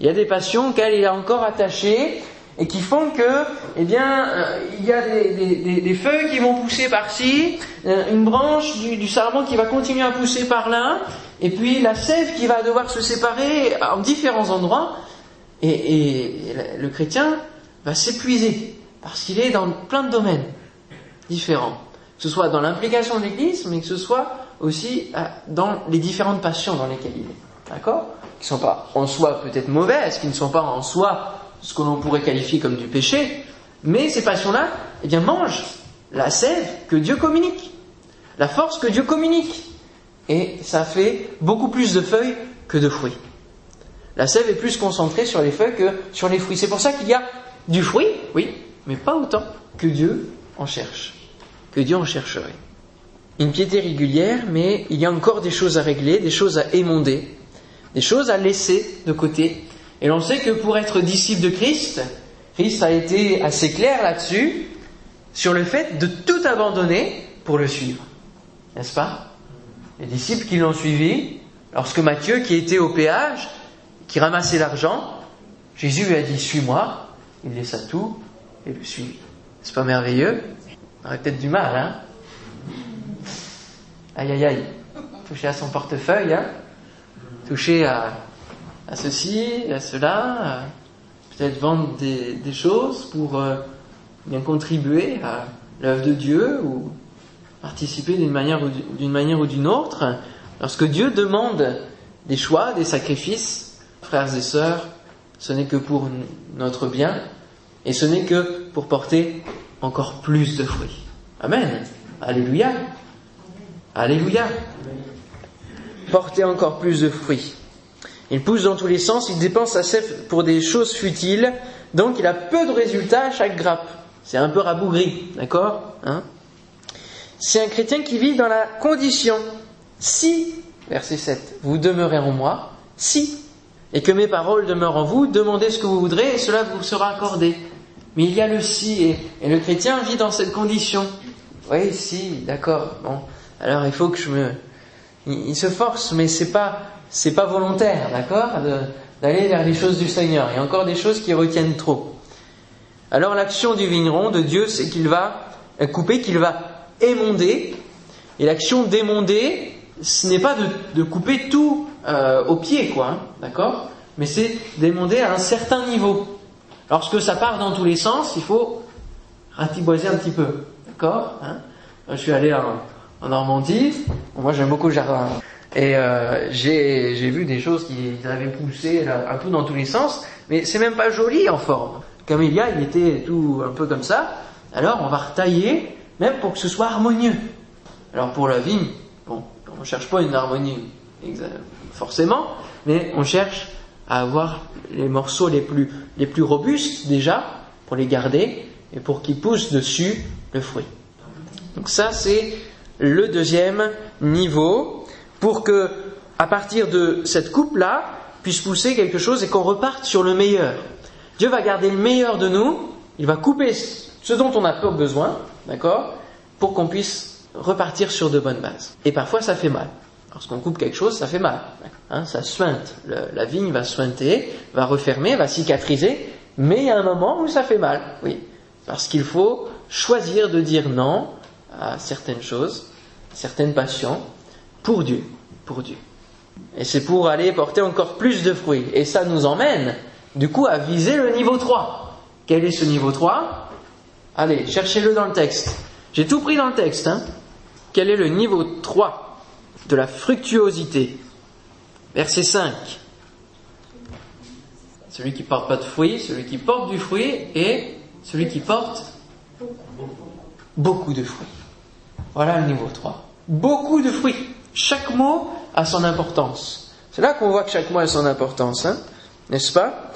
Il 0.00 0.06
y 0.06 0.08
a 0.08 0.12
des 0.12 0.26
passions 0.26 0.70
auxquelles 0.70 0.94
il 0.94 1.02
est 1.02 1.08
encore 1.08 1.42
attaché 1.42 2.22
et 2.58 2.66
qui 2.66 2.80
font 2.80 3.10
que, 3.10 3.44
eh 3.76 3.84
bien, 3.84 4.28
euh, 4.28 4.60
il 4.78 4.84
y 4.84 4.92
a 4.92 5.02
des, 5.02 5.80
des, 5.80 5.98
qui 6.30 6.38
vont 6.40 6.54
pousser 6.54 6.88
par-ci, 6.88 7.58
euh, 7.86 8.04
une 8.10 8.24
branche 8.24 8.78
du, 8.78 8.96
du 8.96 9.06
sarment 9.06 9.44
qui 9.44 9.54
va 9.54 9.66
continuer 9.66 10.02
à 10.02 10.10
pousser 10.10 10.48
par 10.48 10.68
là, 10.68 11.00
et 11.40 11.50
puis 11.50 11.80
la 11.80 11.94
sève 11.94 12.34
qui 12.34 12.48
va 12.48 12.62
devoir 12.62 12.90
se 12.90 13.00
séparer 13.00 13.74
en 13.80 13.98
différents 13.98 14.50
endroits, 14.50 14.96
et 15.62 16.54
le 16.78 16.88
chrétien 16.88 17.36
va 17.84 17.94
s'épuiser 17.94 18.78
parce 19.02 19.22
qu'il 19.22 19.40
est 19.40 19.50
dans 19.50 19.70
plein 19.70 20.02
de 20.04 20.10
domaines 20.10 20.44
différents, 21.30 21.78
que 22.18 22.24
ce 22.24 22.28
soit 22.28 22.48
dans 22.48 22.60
l'implication 22.60 23.18
de 23.18 23.24
l'Église, 23.24 23.66
mais 23.66 23.80
que 23.80 23.86
ce 23.86 23.96
soit 23.96 24.26
aussi 24.60 25.12
dans 25.46 25.82
les 25.88 25.98
différentes 25.98 26.42
passions 26.42 26.74
dans 26.74 26.88
lesquelles 26.88 27.12
il 27.16 27.22
est, 27.22 27.70
d'accord? 27.70 28.06
Qui 28.40 28.52
ne 28.52 28.58
sont 28.58 28.58
pas 28.58 28.90
en 28.94 29.06
soi 29.06 29.40
peut-être 29.42 29.68
mauvaises, 29.68 30.18
qui 30.18 30.26
ne 30.26 30.32
sont 30.32 30.48
pas 30.48 30.62
en 30.62 30.82
soi 30.82 31.34
ce 31.62 31.74
que 31.74 31.82
l'on 31.82 31.96
pourrait 31.96 32.22
qualifier 32.22 32.58
comme 32.58 32.76
du 32.76 32.88
péché, 32.88 33.44
mais 33.84 34.08
ces 34.08 34.22
passions-là, 34.24 34.68
eh 35.04 35.06
bien, 35.06 35.20
mangent 35.20 35.64
la 36.10 36.30
sève 36.30 36.66
que 36.88 36.96
Dieu 36.96 37.16
communique, 37.16 37.72
la 38.38 38.48
force 38.48 38.78
que 38.78 38.88
Dieu 38.88 39.04
communique. 39.04 39.64
Et 40.28 40.58
ça 40.62 40.84
fait 40.84 41.30
beaucoup 41.40 41.68
plus 41.68 41.94
de 41.94 42.00
feuilles 42.00 42.36
que 42.66 42.78
de 42.78 42.88
fruits. 42.88 43.16
La 44.16 44.26
sève 44.26 44.50
est 44.50 44.54
plus 44.54 44.76
concentrée 44.76 45.24
sur 45.24 45.40
les 45.40 45.52
feuilles 45.52 45.76
que 45.76 45.90
sur 46.12 46.28
les 46.28 46.38
fruits. 46.38 46.56
C'est 46.56 46.68
pour 46.68 46.80
ça 46.80 46.92
qu'il 46.92 47.08
y 47.08 47.14
a 47.14 47.22
du 47.68 47.82
fruit, 47.82 48.08
oui, 48.34 48.54
mais 48.86 48.96
pas 48.96 49.14
autant 49.14 49.44
que 49.76 49.86
Dieu 49.86 50.28
en 50.58 50.66
cherche, 50.66 51.14
que 51.72 51.80
Dieu 51.80 51.96
en 51.96 52.04
chercherait. 52.04 52.54
Une 53.38 53.52
piété 53.52 53.80
régulière, 53.80 54.44
mais 54.50 54.86
il 54.90 54.98
y 54.98 55.06
a 55.06 55.12
encore 55.12 55.40
des 55.40 55.50
choses 55.50 55.78
à 55.78 55.82
régler, 55.82 56.18
des 56.18 56.30
choses 56.30 56.58
à 56.58 56.74
émonder, 56.74 57.36
des 57.94 58.00
choses 58.00 58.30
à 58.30 58.36
laisser 58.36 59.00
de 59.06 59.12
côté 59.12 59.64
et 60.00 60.08
l'on 60.08 60.20
sait 60.20 60.38
que 60.38 60.50
pour 60.50 60.78
être 60.78 61.00
disciple 61.00 61.42
de 61.42 61.50
Christ, 61.50 62.02
Christ 62.54 62.82
a 62.82 62.90
été 62.90 63.42
assez 63.42 63.72
clair 63.72 64.02
là-dessus, 64.02 64.66
sur 65.34 65.52
le 65.52 65.64
fait 65.64 65.98
de 65.98 66.06
tout 66.06 66.40
abandonner 66.44 67.24
pour 67.44 67.58
le 67.58 67.66
suivre. 67.66 68.02
N'est-ce 68.76 68.94
pas? 68.94 69.34
Les 70.00 70.06
disciples 70.06 70.46
qui 70.46 70.56
l'ont 70.56 70.72
suivi, 70.72 71.38
lorsque 71.74 71.98
Matthieu, 71.98 72.40
qui 72.40 72.54
était 72.54 72.78
au 72.78 72.90
péage, 72.90 73.48
qui 74.06 74.20
ramassait 74.20 74.58
l'argent, 74.58 75.14
Jésus 75.76 76.04
lui 76.04 76.14
a 76.14 76.22
dit 76.22 76.38
Suis-moi, 76.38 77.08
il 77.44 77.54
laissa 77.54 77.78
tout 77.78 78.18
et 78.66 78.72
le 78.72 78.84
suivit. 78.84 79.18
C'est 79.62 79.74
pas 79.74 79.84
merveilleux? 79.84 80.42
Aurait 81.08 81.16
peut-être 81.16 81.40
du 81.40 81.48
mal, 81.48 81.74
hein 81.74 81.94
Aïe 84.14 84.30
aïe 84.30 84.44
aïe. 84.44 84.64
Toucher 85.26 85.48
à 85.48 85.54
son 85.54 85.68
portefeuille, 85.68 86.34
hein 86.34 86.44
Toucher 87.48 87.86
à 87.86 88.12
à 88.86 88.94
ceci, 88.94 89.64
à 89.72 89.80
cela, 89.80 90.64
peut-être 91.30 91.58
vendre 91.60 91.96
des, 91.96 92.34
des, 92.34 92.52
choses 92.52 93.06
pour 93.06 93.38
euh, 93.38 93.56
bien 94.26 94.40
contribuer 94.40 95.18
à 95.22 95.46
l'œuvre 95.80 96.04
de 96.04 96.12
Dieu 96.12 96.60
ou 96.62 96.90
participer 97.62 98.18
d'une 98.18 98.30
manière 98.30 98.62
ou 98.62 98.68
d'une 98.98 99.10
manière 99.10 99.40
ou 99.40 99.46
d'une 99.46 99.66
autre. 99.66 100.16
Lorsque 100.60 100.84
Dieu 100.84 101.10
demande 101.10 101.80
des 102.26 102.36
choix, 102.36 102.74
des 102.74 102.84
sacrifices, 102.84 103.80
frères 104.02 104.34
et 104.34 104.42
sœurs, 104.42 104.86
ce 105.38 105.54
n'est 105.54 105.66
que 105.66 105.76
pour 105.76 106.10
notre 106.56 106.86
bien 106.86 107.22
et 107.86 107.94
ce 107.94 108.04
n'est 108.04 108.24
que 108.24 108.68
pour 108.74 108.88
porter 108.88 109.42
encore 109.82 110.20
plus 110.20 110.56
de 110.56 110.64
fruits. 110.64 111.04
Amen. 111.40 111.84
Alléluia. 112.20 112.72
Alléluia. 113.94 114.46
Porter 116.10 116.44
encore 116.44 116.78
plus 116.78 117.00
de 117.02 117.08
fruits. 117.08 117.54
Il 118.30 118.42
pousse 118.42 118.64
dans 118.64 118.76
tous 118.76 118.86
les 118.86 118.98
sens, 118.98 119.28
il 119.30 119.38
dépense 119.38 119.72
sa 119.72 119.82
sève 119.82 120.26
pour 120.28 120.44
des 120.44 120.60
choses 120.60 120.92
futiles, 120.92 121.52
donc 121.94 122.16
il 122.18 122.26
a 122.26 122.34
peu 122.34 122.66
de 122.66 122.72
résultats 122.72 123.26
à 123.26 123.30
chaque 123.30 123.56
grappe. 123.56 123.88
C'est 124.22 124.36
un 124.36 124.50
peu 124.50 124.60
rabougri, 124.60 125.32
d'accord 125.36 125.94
hein? 126.04 126.22
C'est 127.38 127.64
un 127.64 127.68
chrétien 127.68 128.02
qui 128.02 128.18
vit 128.18 128.36
dans 128.36 128.48
la 128.48 128.64
condition 128.80 129.36
si, 129.98 130.54
verset 130.90 131.16
7, 131.16 131.60
vous 131.62 131.78
demeurez 131.78 132.18
en 132.18 132.32
moi, 132.32 132.72
si, 132.96 133.38
et 133.92 134.02
que 134.02 134.12
mes 134.12 134.28
paroles 134.28 134.66
demeurent 134.66 134.96
en 134.96 135.04
vous, 135.04 135.26
demandez 135.26 135.70
ce 135.70 135.78
que 135.78 135.86
vous 135.86 136.00
voudrez 136.00 136.34
et 136.34 136.38
cela 136.38 136.64
vous 136.64 136.82
sera 136.82 137.14
accordé. 137.14 137.56
Mais 138.18 138.24
il 138.24 138.34
y 138.34 138.40
a 138.40 138.48
le 138.48 138.60
si, 138.60 139.04
et, 139.04 139.48
le 139.48 139.60
chrétien 139.60 140.00
vit 140.00 140.16
dans 140.16 140.32
cette 140.32 140.50
condition. 140.50 141.06
Oui, 141.70 141.92
si, 141.92 142.42
d'accord, 142.44 142.96
bon. 143.04 143.20
Alors 143.60 143.86
il 143.86 143.92
faut 143.92 144.08
que 144.08 144.18
je 144.18 144.28
me, 144.28 144.50
il, 145.28 145.54
se 145.54 145.68
force, 145.68 146.10
mais 146.10 146.26
c'est 146.26 146.50
pas, 146.50 146.80
c'est 147.10 147.32
pas 147.32 147.46
volontaire, 147.46 148.10
d'accord, 148.12 148.48
d'aller 149.22 149.46
vers 149.46 149.64
les 149.64 149.72
choses 149.72 149.98
du 149.98 150.08
Seigneur. 150.08 150.48
Il 150.50 150.56
y 150.56 150.58
a 150.58 150.64
encore 150.64 150.84
des 150.84 150.96
choses 150.96 151.20
qui 151.20 151.32
retiennent 151.32 151.76
trop. 151.76 152.16
Alors 153.12 153.36
l'action 153.36 153.74
du 153.74 153.86
vigneron 153.86 154.32
de 154.32 154.40
Dieu, 154.40 154.66
c'est 154.66 154.90
qu'il 154.90 155.06
va 155.06 155.52
couper, 155.92 156.20
qu'il 156.20 156.38
va 156.38 156.88
émonder. 157.00 157.76
Et 158.40 158.46
l'action 158.46 158.82
d'émonder, 158.82 159.78
ce 160.02 160.26
n'est 160.26 160.40
pas 160.40 160.56
de, 160.96 161.02
couper 161.04 161.48
tout 161.50 161.88
euh, 162.08 162.44
au 162.46 162.56
pied, 162.56 162.88
quoi, 162.88 163.06
hein, 163.06 163.18
d'accord 163.40 163.90
Mais 164.16 164.26
c'est 164.26 164.58
d'émonder 164.78 165.20
à 165.20 165.34
un 165.34 165.38
certain 165.38 165.86
niveau. 165.86 166.37
Lorsque 166.90 167.20
ça 167.20 167.36
part 167.36 167.58
dans 167.58 167.72
tous 167.72 167.84
les 167.84 167.96
sens, 167.96 168.34
il 168.36 168.42
faut 168.42 168.82
ratiboiser 169.52 170.08
un 170.08 170.16
petit 170.16 170.30
peu, 170.30 170.64
d'accord 170.86 171.34
hein 171.42 171.58
Je 172.08 172.16
suis 172.16 172.32
allé 172.32 172.54
en, 172.54 173.28
Normandie. 173.28 174.06
Moi, 174.36 174.52
j'aime 174.52 174.68
beaucoup 174.68 174.88
le 174.88 174.94
jardin. 174.94 175.28
Et 175.74 175.96
euh, 175.96 176.50
j'ai 176.50 177.30
vu 177.30 177.44
des 177.44 177.60
choses 177.60 177.86
qui 177.86 178.16
avaient 178.24 178.50
poussé 178.50 179.06
un 179.06 179.36
peu 179.36 179.50
dans 179.50 179.64
tous 179.64 179.74
les 179.74 179.84
sens, 179.84 180.24
mais 180.48 180.64
c'est 180.64 180.78
même 180.78 180.94
pas 180.94 181.10
joli 181.10 181.48
en 181.48 181.58
forme. 181.58 182.00
Camélia, 182.26 182.70
il 182.70 182.84
était 182.84 183.24
tout 183.26 183.62
un 183.64 183.70
peu 183.70 183.86
comme 183.86 184.02
ça. 184.02 184.36
Alors, 184.72 185.00
on 185.02 185.08
va 185.08 185.18
retailler, 185.18 185.96
même 186.20 186.34
pour 186.40 186.52
que 186.52 186.58
ce 186.58 186.68
soit 186.68 186.86
harmonieux. 186.86 187.34
Alors, 188.14 188.32
pour 188.32 188.48
la 188.48 188.60
vigne, 188.60 188.86
bon, 189.26 189.42
on 189.78 189.84
cherche 189.84 190.08
pas 190.08 190.22
une 190.22 190.34
harmonie 190.34 190.84
forcément, 191.92 192.46
mais 192.86 193.12
on 193.16 193.24
cherche 193.24 193.68
à 194.08 194.22
avoir 194.22 194.62
les 194.90 195.08
morceaux 195.08 195.48
les 195.48 195.60
plus, 195.60 195.90
les 196.16 196.26
plus 196.26 196.42
robustes 196.42 197.06
déjà, 197.08 197.44
pour 197.86 197.96
les 197.96 198.06
garder, 198.06 198.64
et 198.94 199.00
pour 199.00 199.22
qu'ils 199.22 199.40
poussent 199.40 199.72
dessus 199.72 200.24
le 200.52 200.60
fruit. 200.60 200.84
Donc 201.76 201.88
ça, 201.88 202.12
c'est 202.12 202.56
le 202.98 203.28
deuxième 203.28 203.90
niveau 204.20 205.06
pour 205.40 205.62
que, 205.62 205.90
à 206.38 206.46
partir 206.46 206.88
de 206.88 207.22
cette 207.24 207.52
coupe-là, 207.52 208.04
puisse 208.42 208.60
pousser 208.60 208.96
quelque 208.96 209.18
chose 209.18 209.44
et 209.44 209.48
qu'on 209.48 209.62
reparte 209.62 210.04
sur 210.04 210.22
le 210.22 210.34
meilleur. 210.34 210.74
Dieu 211.38 211.48
va 211.48 211.62
garder 211.62 211.90
le 211.90 211.98
meilleur 211.98 212.38
de 212.38 212.48
nous, 212.48 212.92
il 213.18 213.26
va 213.26 213.36
couper 213.36 213.72
ce 213.74 214.32
dont 214.32 214.50
on 214.54 214.64
a 214.64 214.72
peu 214.72 214.90
besoin, 214.90 215.38
d'accord, 215.66 216.14
pour 216.58 216.74
qu'on 216.74 216.86
puisse 216.86 217.44
repartir 217.54 218.10
sur 218.10 218.30
de 218.30 218.40
bonnes 218.40 218.60
bases. 218.60 218.96
Et 219.04 219.12
parfois 219.12 219.40
ça 219.40 219.54
fait 219.54 219.68
mal. 219.68 219.88
Lorsqu'on 220.32 220.58
coupe 220.58 220.78
quelque 220.78 220.96
chose, 220.96 221.16
ça 221.16 221.26
fait 221.26 221.38
mal. 221.38 221.60
Hein, 222.10 222.24
ça 222.24 222.42
suinte. 222.42 222.96
la 223.06 223.44
vigne 223.44 223.72
va 223.72 223.84
suinter, 223.84 224.52
va 224.74 224.84
refermer, 224.84 225.36
va 225.36 225.48
cicatriser, 225.48 226.28
mais 226.58 226.78
il 226.78 226.84
y 226.84 226.90
a 226.90 226.98
un 226.98 227.02
moment 227.02 227.40
où 227.40 227.48
ça 227.48 227.62
fait 227.62 227.78
mal, 227.78 228.00
oui. 228.22 228.38
Parce 228.86 229.08
qu'il 229.08 229.24
faut 229.24 229.68
choisir 229.88 230.50
de 230.50 230.60
dire 230.60 230.88
non 230.88 231.28
à 231.78 231.98
certaines 231.98 232.42
choses, 232.42 232.86
certaines 233.32 233.74
passions, 233.74 234.20
pour 234.82 235.04
Dieu, 235.04 235.22
pour 235.64 235.82
Dieu. 235.82 235.96
Et 236.76 236.84
c'est 236.84 237.04
pour 237.04 237.28
aller 237.28 237.52
porter 237.52 237.80
encore 237.80 238.14
plus 238.18 238.42
de 238.42 238.52
fruits. 238.52 238.86
Et 238.92 239.04
ça 239.04 239.24
nous 239.24 239.46
emmène, 239.46 239.94
du 240.34 240.48
coup, 240.48 240.66
à 240.66 240.78
viser 240.78 241.16
le 241.16 241.34
niveau 241.36 241.56
3. 241.56 242.18
Quel 242.46 242.64
est 242.64 242.72
ce 242.72 242.84
niveau 242.84 243.12
3 243.12 243.70
Allez, 244.36 244.66
cherchez-le 244.66 245.14
dans 245.14 245.26
le 245.26 245.32
texte. 245.32 245.76
J'ai 246.12 246.26
tout 246.26 246.40
pris 246.40 246.56
dans 246.56 246.68
le 246.68 246.74
texte. 246.74 247.06
Hein. 247.06 247.22
Quel 247.92 248.08
est 248.08 248.16
le 248.16 248.28
niveau 248.28 248.64
3 248.82 249.27
de 249.86 249.96
la 249.96 250.06
fructuosité 250.06 251.18
Verset 252.14 252.42
5. 252.42 252.72
Celui 255.10 255.32
qui 255.32 255.42
porte 255.42 255.68
pas 255.68 255.76
de 255.76 255.84
fruits, 255.84 256.18
celui 256.20 256.46
qui 256.46 256.58
porte 256.58 256.90
du 256.90 256.98
fruit 256.98 257.32
et 257.54 257.96
celui 258.22 258.48
qui 258.48 258.60
porte 258.60 259.04
beaucoup 260.76 261.12
de 261.12 261.22
fruits. 261.22 261.46
Voilà 262.34 262.60
le 262.60 262.66
niveau 262.66 262.88
3. 262.92 263.24
Beaucoup 263.48 264.02
de 264.02 264.10
fruits. 264.10 264.34
Chaque 264.74 265.14
mot 265.14 265.50
a 265.74 265.84
son 265.84 266.04
importance. 266.04 266.92
C'est 267.12 267.22
là 267.22 267.34
qu'on 267.34 267.50
voit 267.50 267.64
que 267.64 267.70
chaque 267.70 267.90
mot 267.90 267.98
a 267.98 268.06
son 268.06 268.26
importance, 268.26 268.86
hein, 268.86 268.96
n'est-ce 269.50 269.72
pas? 269.72 270.12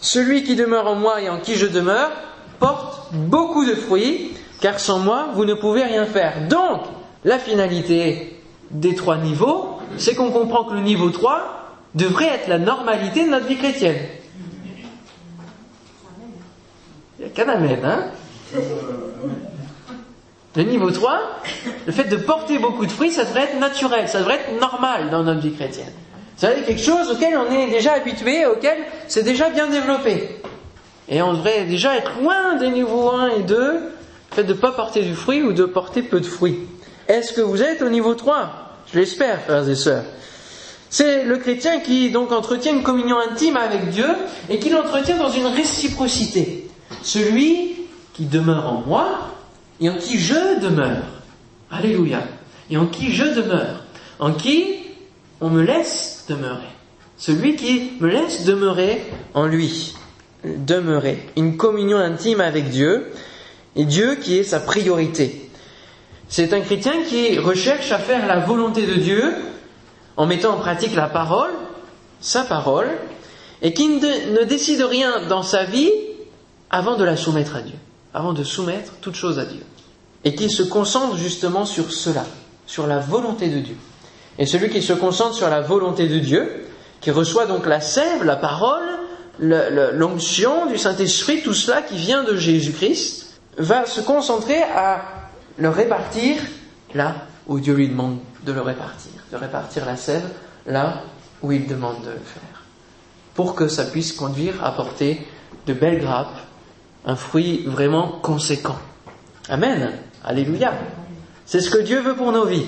Celui 0.00 0.44
qui 0.44 0.56
demeure 0.56 0.86
en 0.86 0.94
moi 0.94 1.20
et 1.20 1.28
en 1.28 1.40
qui 1.40 1.54
je 1.56 1.66
demeure 1.66 2.10
porte 2.58 3.12
beaucoup 3.12 3.64
de 3.64 3.74
fruits, 3.74 4.32
car 4.60 4.78
sans 4.78 4.98
moi, 4.98 5.28
vous 5.34 5.44
ne 5.44 5.54
pouvez 5.54 5.82
rien 5.84 6.04
faire. 6.06 6.48
Donc, 6.48 6.82
la 7.24 7.38
finalité 7.38 8.33
des 8.74 8.94
trois 8.94 9.16
niveaux, 9.16 9.78
c'est 9.96 10.14
qu'on 10.14 10.30
comprend 10.30 10.64
que 10.64 10.74
le 10.74 10.80
niveau 10.80 11.10
3 11.10 11.78
devrait 11.94 12.26
être 12.26 12.48
la 12.48 12.58
normalité 12.58 13.24
de 13.24 13.30
notre 13.30 13.46
vie 13.46 13.56
chrétienne. 13.56 13.96
Il 17.18 17.26
n'y 17.26 17.30
a 17.30 17.34
qu'un 17.34 17.48
amen, 17.48 17.78
hein 17.84 18.04
le 20.56 20.62
niveau 20.62 20.90
3, 20.90 21.20
le 21.86 21.92
fait 21.92 22.04
de 22.04 22.16
porter 22.16 22.58
beaucoup 22.58 22.86
de 22.86 22.92
fruits, 22.92 23.10
ça 23.10 23.24
devrait 23.24 23.44
être 23.44 23.58
naturel, 23.58 24.08
ça 24.08 24.20
devrait 24.20 24.36
être 24.36 24.60
normal 24.60 25.10
dans 25.10 25.24
notre 25.24 25.40
vie 25.40 25.52
chrétienne. 25.52 25.92
Être 26.40 26.66
quelque 26.66 26.80
chose 26.80 27.10
auquel 27.10 27.36
on 27.36 27.50
est 27.50 27.70
déjà 27.70 27.94
habitué, 27.94 28.46
auquel 28.46 28.76
c'est 29.08 29.22
déjà 29.22 29.50
bien 29.50 29.66
développé. 29.68 30.28
Et 31.08 31.22
on 31.22 31.32
devrait 31.32 31.64
déjà 31.64 31.96
être 31.96 32.20
loin 32.20 32.56
des 32.56 32.68
niveaux 32.68 33.10
1 33.10 33.28
et 33.30 33.42
2, 33.42 33.56
le 33.56 33.80
fait 34.30 34.44
de 34.44 34.52
ne 34.52 34.58
pas 34.58 34.72
porter 34.72 35.02
du 35.02 35.14
fruit 35.14 35.42
ou 35.42 35.52
de 35.52 35.64
porter 35.64 36.02
peu 36.02 36.20
de 36.20 36.26
fruits. 36.26 36.60
Est-ce 37.08 37.32
que 37.32 37.40
vous 37.40 37.62
êtes 37.62 37.82
au 37.82 37.88
niveau 37.88 38.14
3 38.14 38.63
Je 38.94 39.00
l'espère, 39.00 39.42
frères 39.42 39.68
et 39.68 39.74
sœurs. 39.74 40.04
C'est 40.88 41.24
le 41.24 41.38
chrétien 41.38 41.80
qui 41.80 42.12
donc 42.12 42.30
entretient 42.30 42.72
une 42.72 42.84
communion 42.84 43.16
intime 43.18 43.56
avec 43.56 43.90
Dieu 43.90 44.06
et 44.48 44.60
qui 44.60 44.70
l'entretient 44.70 45.16
dans 45.16 45.30
une 45.30 45.46
réciprocité. 45.46 46.68
Celui 47.02 47.74
qui 48.12 48.26
demeure 48.26 48.68
en 48.68 48.84
moi 48.86 49.34
et 49.80 49.90
en 49.90 49.96
qui 49.96 50.16
je 50.16 50.60
demeure. 50.60 51.02
Alléluia. 51.72 52.22
Et 52.70 52.76
en 52.76 52.86
qui 52.86 53.12
je 53.12 53.24
demeure. 53.24 53.82
En 54.20 54.32
qui 54.32 54.76
on 55.40 55.50
me 55.50 55.62
laisse 55.62 56.26
demeurer. 56.28 56.70
Celui 57.16 57.56
qui 57.56 57.94
me 57.98 58.08
laisse 58.08 58.44
demeurer 58.44 59.02
en 59.34 59.46
lui. 59.46 59.96
Demeurer. 60.44 61.18
Une 61.36 61.56
communion 61.56 61.98
intime 61.98 62.40
avec 62.40 62.68
Dieu. 62.68 63.10
Et 63.74 63.86
Dieu 63.86 64.14
qui 64.14 64.38
est 64.38 64.44
sa 64.44 64.60
priorité. 64.60 65.50
C'est 66.28 66.52
un 66.52 66.60
chrétien 66.60 67.02
qui 67.08 67.38
recherche 67.38 67.92
à 67.92 67.98
faire 67.98 68.26
la 68.26 68.40
volonté 68.40 68.86
de 68.86 68.94
Dieu 68.94 69.34
en 70.16 70.26
mettant 70.26 70.54
en 70.54 70.58
pratique 70.58 70.94
la 70.94 71.08
parole, 71.08 71.52
sa 72.20 72.42
parole, 72.42 72.90
et 73.62 73.72
qui 73.72 73.88
ne 73.88 74.44
décide 74.44 74.82
rien 74.82 75.26
dans 75.28 75.42
sa 75.42 75.64
vie 75.64 75.90
avant 76.70 76.96
de 76.96 77.04
la 77.04 77.16
soumettre 77.16 77.56
à 77.56 77.60
Dieu 77.62 77.76
avant 78.14 78.32
de 78.32 78.44
soumettre 78.44 78.92
toute 79.00 79.16
chose 79.16 79.38
à 79.40 79.44
Dieu. 79.44 79.60
Et 80.22 80.34
qui 80.34 80.48
se 80.48 80.62
concentre 80.62 81.16
justement 81.16 81.66
sur 81.66 81.92
cela, 81.92 82.24
sur 82.66 82.86
la 82.86 83.00
volonté 83.00 83.48
de 83.48 83.58
Dieu. 83.58 83.76
Et 84.38 84.46
celui 84.46 84.70
qui 84.70 84.80
se 84.80 84.92
concentre 84.92 85.34
sur 85.34 85.50
la 85.50 85.60
volonté 85.60 86.08
de 86.08 86.18
Dieu, 86.20 86.66
qui 87.00 87.10
reçoit 87.10 87.46
donc 87.46 87.66
la 87.66 87.80
sève, 87.80 88.24
la 88.24 88.36
parole, 88.36 88.82
l'onction 89.38 90.66
du 90.66 90.78
Saint-Esprit, 90.78 91.42
tout 91.42 91.52
cela 91.52 91.82
qui 91.82 91.96
vient 91.96 92.22
de 92.22 92.36
Jésus-Christ, 92.36 93.40
va 93.58 93.84
se 93.84 94.00
concentrer 94.00 94.62
à 94.62 95.02
le 95.56 95.68
répartir 95.68 96.36
là 96.94 97.14
où 97.46 97.60
Dieu 97.60 97.74
lui 97.74 97.88
demande 97.88 98.18
de 98.44 98.52
le 98.52 98.60
répartir, 98.60 99.12
de 99.32 99.36
répartir 99.36 99.84
la 99.86 99.96
sève 99.96 100.24
là 100.66 101.02
où 101.42 101.52
il 101.52 101.66
demande 101.66 102.00
de 102.02 102.10
le 102.10 102.18
faire, 102.18 102.62
pour 103.34 103.54
que 103.54 103.68
ça 103.68 103.84
puisse 103.84 104.12
conduire 104.12 104.64
à 104.64 104.72
porter 104.72 105.26
de 105.66 105.72
belles 105.72 106.00
grappes 106.00 106.38
un 107.06 107.16
fruit 107.16 107.64
vraiment 107.66 108.18
conséquent. 108.22 108.78
Amen. 109.48 109.92
Alléluia. 110.24 110.72
C'est 111.44 111.60
ce 111.60 111.70
que 111.70 111.82
Dieu 111.82 112.00
veut 112.00 112.16
pour 112.16 112.32
nos 112.32 112.46
vies. 112.46 112.66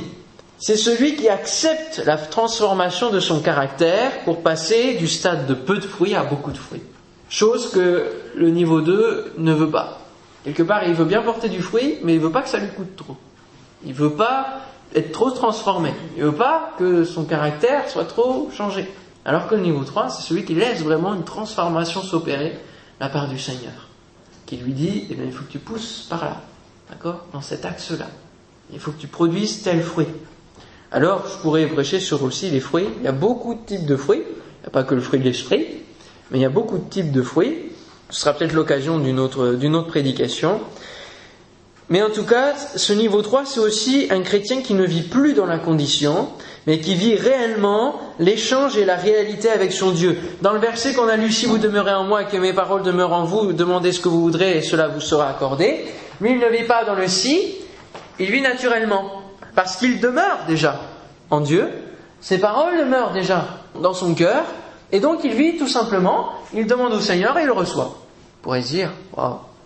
C'est 0.58 0.76
celui 0.76 1.16
qui 1.16 1.28
accepte 1.28 2.02
la 2.04 2.16
transformation 2.16 3.10
de 3.10 3.20
son 3.20 3.40
caractère 3.40 4.24
pour 4.24 4.42
passer 4.42 4.94
du 4.94 5.06
stade 5.06 5.46
de 5.46 5.54
peu 5.54 5.76
de 5.76 5.86
fruits 5.86 6.14
à 6.14 6.24
beaucoup 6.24 6.50
de 6.50 6.58
fruits. 6.58 6.82
Chose 7.28 7.70
que 7.70 8.10
le 8.34 8.50
niveau 8.50 8.80
2 8.80 9.34
ne 9.38 9.52
veut 9.52 9.70
pas. 9.70 10.05
Quelque 10.46 10.62
part, 10.62 10.84
il 10.84 10.94
veut 10.94 11.04
bien 11.04 11.20
porter 11.20 11.50
du 11.50 11.60
fruit, 11.60 11.98
mais 12.02 12.14
il 12.14 12.20
veut 12.20 12.32
pas 12.32 12.40
que 12.40 12.48
ça 12.48 12.58
lui 12.58 12.70
coûte 12.70 12.96
trop. 12.96 13.16
Il 13.84 13.92
veut 13.92 14.14
pas 14.14 14.60
être 14.94 15.12
trop 15.12 15.30
transformé. 15.30 15.92
Il 16.16 16.22
veut 16.22 16.32
pas 16.32 16.72
que 16.78 17.04
son 17.04 17.24
caractère 17.24 17.90
soit 17.90 18.06
trop 18.06 18.48
changé. 18.50 18.90
Alors 19.26 19.48
que 19.48 19.56
le 19.56 19.60
niveau 19.60 19.84
3, 19.84 20.08
c'est 20.08 20.22
celui 20.22 20.44
qui 20.44 20.54
laisse 20.54 20.82
vraiment 20.82 21.14
une 21.14 21.24
transformation 21.24 22.00
s'opérer 22.00 22.58
la 23.00 23.10
part 23.10 23.28
du 23.28 23.38
Seigneur 23.38 23.86
qui 24.46 24.56
lui 24.56 24.72
dit, 24.72 25.06
eh 25.10 25.14
bien, 25.14 25.24
il 25.24 25.32
faut 25.32 25.44
que 25.44 25.50
tu 25.50 25.58
pousses 25.58 26.06
par 26.08 26.24
là, 26.24 26.40
d'accord 26.88 27.26
Dans 27.32 27.40
cet 27.40 27.64
axe-là. 27.64 28.06
Il 28.72 28.78
faut 28.78 28.92
que 28.92 29.00
tu 29.00 29.08
produises 29.08 29.62
tel 29.62 29.82
fruit. 29.82 30.06
Alors, 30.92 31.26
je 31.26 31.36
pourrais 31.38 31.66
prêcher 31.66 32.00
sur 32.00 32.22
aussi 32.22 32.50
les 32.50 32.60
fruits. 32.60 32.86
Il 32.98 33.04
y 33.04 33.08
a 33.08 33.12
beaucoup 33.12 33.54
de 33.54 33.60
types 33.66 33.86
de 33.86 33.96
fruits. 33.96 34.22
n'y 34.62 34.66
a 34.66 34.70
pas 34.70 34.84
que 34.84 34.94
le 34.94 35.00
fruit 35.00 35.18
de 35.18 35.24
l'esprit, 35.24 35.66
mais 36.30 36.38
il 36.38 36.42
y 36.42 36.46
a 36.46 36.50
beaucoup 36.50 36.78
de 36.78 36.88
types 36.88 37.10
de 37.10 37.22
fruits. 37.22 37.72
Ce 38.10 38.20
sera 38.20 38.34
peut-être 38.34 38.52
l'occasion 38.52 38.98
d'une 38.98 39.18
autre, 39.18 39.82
prédication. 39.82 40.60
Mais 41.88 42.02
en 42.02 42.10
tout 42.10 42.24
cas, 42.24 42.54
ce 42.74 42.92
niveau 42.92 43.22
3, 43.22 43.44
c'est 43.46 43.60
aussi 43.60 44.08
un 44.10 44.22
chrétien 44.22 44.60
qui 44.60 44.74
ne 44.74 44.84
vit 44.84 45.02
plus 45.02 45.34
dans 45.34 45.46
la 45.46 45.58
condition, 45.58 46.28
mais 46.66 46.80
qui 46.80 46.94
vit 46.94 47.14
réellement 47.14 48.00
l'échange 48.18 48.76
et 48.76 48.84
la 48.84 48.96
réalité 48.96 49.50
avec 49.50 49.72
son 49.72 49.92
Dieu. 49.92 50.18
Dans 50.42 50.52
le 50.52 50.58
verset 50.58 50.94
qu'on 50.94 51.06
a 51.06 51.16
lu, 51.16 51.30
si 51.30 51.46
vous 51.46 51.58
demeurez 51.58 51.94
en 51.94 52.04
moi 52.04 52.22
et 52.22 52.26
que 52.26 52.36
mes 52.36 52.52
paroles 52.52 52.82
demeurent 52.82 53.12
en 53.12 53.24
vous, 53.24 53.52
demandez 53.52 53.92
ce 53.92 54.00
que 54.00 54.08
vous 54.08 54.20
voudrez 54.20 54.58
et 54.58 54.62
cela 54.62 54.88
vous 54.88 55.00
sera 55.00 55.28
accordé. 55.28 55.84
Lui, 56.20 56.32
il 56.32 56.38
ne 56.38 56.48
vit 56.48 56.66
pas 56.66 56.84
dans 56.84 56.94
le 56.94 57.06
si, 57.06 57.54
il 58.18 58.30
vit 58.30 58.40
naturellement, 58.40 59.22
parce 59.54 59.76
qu'il 59.76 60.00
demeure 60.00 60.40
déjà 60.48 60.80
en 61.30 61.40
Dieu, 61.40 61.68
ses 62.20 62.38
paroles 62.38 62.78
demeurent 62.78 63.12
déjà 63.12 63.46
dans 63.80 63.94
son 63.94 64.14
cœur, 64.14 64.44
et 64.92 65.00
donc 65.00 65.20
il 65.24 65.34
vit 65.34 65.56
tout 65.56 65.68
simplement, 65.68 66.30
il 66.54 66.66
demande 66.66 66.92
au 66.92 67.00
Seigneur 67.00 67.36
et 67.38 67.42
il 67.42 67.46
le 67.46 67.52
reçoit. 67.52 67.96
On 68.40 68.42
pourrait 68.42 68.62
se 68.62 68.68
dire, 68.68 68.92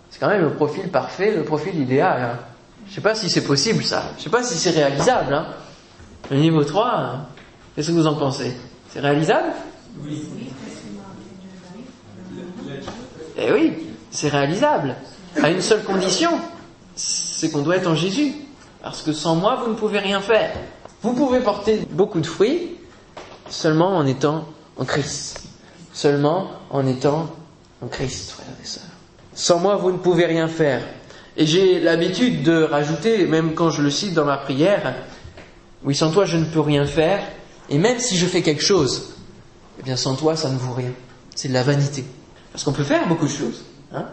c'est 0.09 0.19
quand 0.19 0.29
même 0.29 0.41
le 0.41 0.53
profil 0.53 0.89
parfait, 0.89 1.35
le 1.35 1.43
profil 1.43 1.79
idéal. 1.79 2.21
Hein. 2.21 2.39
Je 2.85 2.91
ne 2.91 2.95
sais 2.95 3.01
pas 3.01 3.15
si 3.15 3.29
c'est 3.29 3.43
possible 3.43 3.83
ça, 3.83 4.03
je 4.13 4.19
ne 4.19 4.23
sais 4.23 4.29
pas 4.29 4.43
si 4.43 4.55
c'est 4.55 4.71
réalisable. 4.71 5.33
Hein. 5.33 5.47
Le 6.29 6.37
niveau 6.37 6.63
3, 6.63 6.87
hein. 6.87 7.25
qu'est-ce 7.75 7.89
que 7.89 7.93
vous 7.93 8.07
en 8.07 8.15
pensez? 8.15 8.55
C'est 8.89 8.99
réalisable? 8.99 9.53
Oui. 10.03 10.23
Eh 13.37 13.51
oui, 13.51 13.73
c'est 14.09 14.29
réalisable. 14.29 14.95
À 15.41 15.49
une 15.49 15.61
seule 15.61 15.83
condition, 15.83 16.31
c'est 16.95 17.51
qu'on 17.51 17.61
doit 17.61 17.77
être 17.77 17.87
en 17.87 17.95
Jésus. 17.95 18.33
Parce 18.83 19.01
que 19.01 19.13
sans 19.13 19.35
moi, 19.35 19.61
vous 19.63 19.71
ne 19.71 19.75
pouvez 19.75 19.99
rien 19.99 20.21
faire. 20.21 20.51
Vous 21.01 21.13
pouvez 21.13 21.39
porter 21.39 21.81
beaucoup 21.91 22.19
de 22.19 22.25
fruits 22.25 22.77
seulement 23.49 23.97
en 23.97 24.05
étant 24.05 24.45
en 24.81 24.85
Christ. 24.85 25.43
Seulement 25.93 26.49
en 26.71 26.87
étant 26.87 27.29
en 27.81 27.87
Christ, 27.87 28.31
frères 28.31 28.47
et 28.61 28.65
sœurs. 28.65 28.83
Sans 29.33 29.59
moi, 29.59 29.75
vous 29.75 29.91
ne 29.91 29.97
pouvez 29.97 30.25
rien 30.25 30.47
faire. 30.47 30.81
Et 31.37 31.45
j'ai 31.45 31.79
l'habitude 31.79 32.41
de 32.43 32.63
rajouter, 32.63 33.27
même 33.27 33.53
quand 33.53 33.69
je 33.69 33.83
le 33.83 33.91
cite 33.91 34.15
dans 34.15 34.25
ma 34.25 34.37
prière, 34.37 34.95
oui, 35.83 35.95
sans 35.95 36.11
toi, 36.11 36.25
je 36.25 36.37
ne 36.37 36.45
peux 36.45 36.59
rien 36.59 36.85
faire. 36.85 37.23
Et 37.69 37.77
même 37.77 37.99
si 37.99 38.17
je 38.17 38.25
fais 38.25 38.41
quelque 38.41 38.63
chose, 38.63 39.13
eh 39.79 39.83
bien, 39.83 39.95
sans 39.95 40.15
toi, 40.15 40.35
ça 40.35 40.49
ne 40.49 40.57
vaut 40.57 40.73
rien. 40.73 40.91
C'est 41.35 41.47
de 41.47 41.53
la 41.53 41.63
vanité. 41.63 42.03
Parce 42.51 42.63
qu'on 42.63 42.73
peut 42.73 42.83
faire 42.83 43.07
beaucoup 43.07 43.27
de 43.27 43.31
choses, 43.31 43.63
hein, 43.93 44.05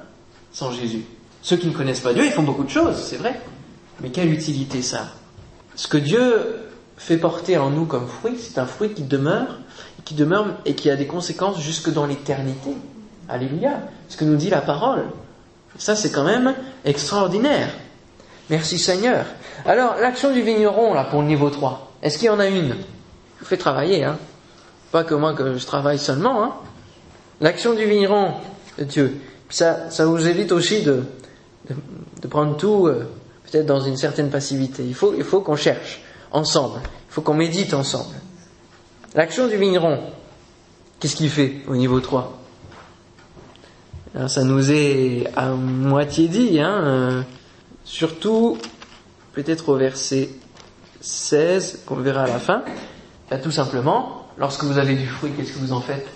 sans 0.52 0.70
Jésus. 0.70 1.04
Ceux 1.42 1.56
qui 1.56 1.66
ne 1.66 1.72
connaissent 1.72 2.00
pas 2.00 2.12
Dieu, 2.12 2.26
ils 2.26 2.32
font 2.32 2.42
beaucoup 2.42 2.64
de 2.64 2.70
choses, 2.70 2.96
c'est 3.02 3.16
vrai. 3.16 3.40
Mais 4.00 4.10
quelle 4.10 4.32
utilité 4.32 4.82
ça? 4.82 5.08
Ce 5.74 5.88
que 5.88 5.98
Dieu 5.98 6.58
fait 6.98 7.16
porter 7.16 7.56
en 7.56 7.70
nous 7.70 7.86
comme 7.86 8.06
fruit, 8.06 8.36
c'est 8.38 8.58
un 8.58 8.66
fruit 8.66 8.90
qui 8.90 9.02
demeure, 9.02 9.58
qui 10.08 10.14
demeure 10.14 10.46
et 10.64 10.74
qui 10.74 10.88
a 10.88 10.96
des 10.96 11.06
conséquences 11.06 11.60
jusque 11.60 11.92
dans 11.92 12.06
l'éternité. 12.06 12.70
Alléluia. 13.28 13.80
Ce 14.08 14.16
que 14.16 14.24
nous 14.24 14.36
dit 14.36 14.48
la 14.48 14.62
parole. 14.62 15.04
Ça, 15.76 15.96
c'est 15.96 16.10
quand 16.10 16.24
même 16.24 16.54
extraordinaire. 16.86 17.68
Merci 18.48 18.78
Seigneur. 18.78 19.26
Alors, 19.66 19.96
l'action 20.00 20.32
du 20.32 20.40
vigneron, 20.40 20.94
là, 20.94 21.04
pour 21.04 21.20
le 21.20 21.28
niveau 21.28 21.50
3, 21.50 21.92
est-ce 22.00 22.16
qu'il 22.16 22.28
y 22.28 22.30
en 22.30 22.40
a 22.40 22.46
une? 22.46 22.70
Je 22.70 23.40
vous 23.40 23.44
fais 23.44 23.58
travailler, 23.58 24.02
hein. 24.02 24.16
Pas 24.92 25.04
que 25.04 25.12
moi 25.12 25.34
que 25.34 25.58
je 25.58 25.66
travaille 25.66 25.98
seulement, 25.98 26.42
hein. 26.42 26.54
L'action 27.42 27.74
du 27.74 27.84
vigneron 27.84 28.32
Dieu. 28.78 29.20
Ça, 29.50 29.90
ça 29.90 30.06
vous 30.06 30.26
évite 30.26 30.52
aussi 30.52 30.84
de, 30.84 31.04
de, 32.22 32.28
prendre 32.28 32.56
tout 32.56 32.86
euh, 32.86 33.10
peut-être 33.44 33.66
dans 33.66 33.80
une 33.80 33.98
certaine 33.98 34.30
passivité. 34.30 34.84
Il 34.86 34.94
faut, 34.94 35.12
il 35.14 35.24
faut 35.24 35.42
qu'on 35.42 35.56
cherche 35.56 36.00
ensemble. 36.32 36.80
Il 37.10 37.12
faut 37.12 37.20
qu'on 37.20 37.34
médite 37.34 37.74
ensemble. 37.74 38.14
L'action 39.14 39.48
du 39.48 39.56
vigneron, 39.56 40.00
qu'est-ce 41.00 41.16
qu'il 41.16 41.30
fait 41.30 41.62
au 41.66 41.76
niveau 41.76 42.00
3 42.00 42.38
Ça 44.26 44.44
nous 44.44 44.70
est 44.70 45.26
à 45.34 45.48
moitié 45.48 46.28
dit, 46.28 46.60
hein, 46.60 46.80
euh, 46.82 47.22
surtout 47.84 48.58
peut-être 49.32 49.70
au 49.70 49.76
verset 49.76 50.28
16, 51.00 51.84
qu'on 51.86 51.96
verra 51.96 52.24
à 52.24 52.26
la 52.26 52.38
fin. 52.38 52.62
Là, 53.30 53.38
tout 53.38 53.50
simplement, 53.50 54.26
lorsque 54.36 54.64
vous 54.64 54.78
avez 54.78 54.94
du 54.94 55.06
fruit, 55.06 55.30
qu'est-ce 55.36 55.52
que 55.52 55.58
vous 55.58 55.72
en 55.72 55.80
faites? 55.80 56.06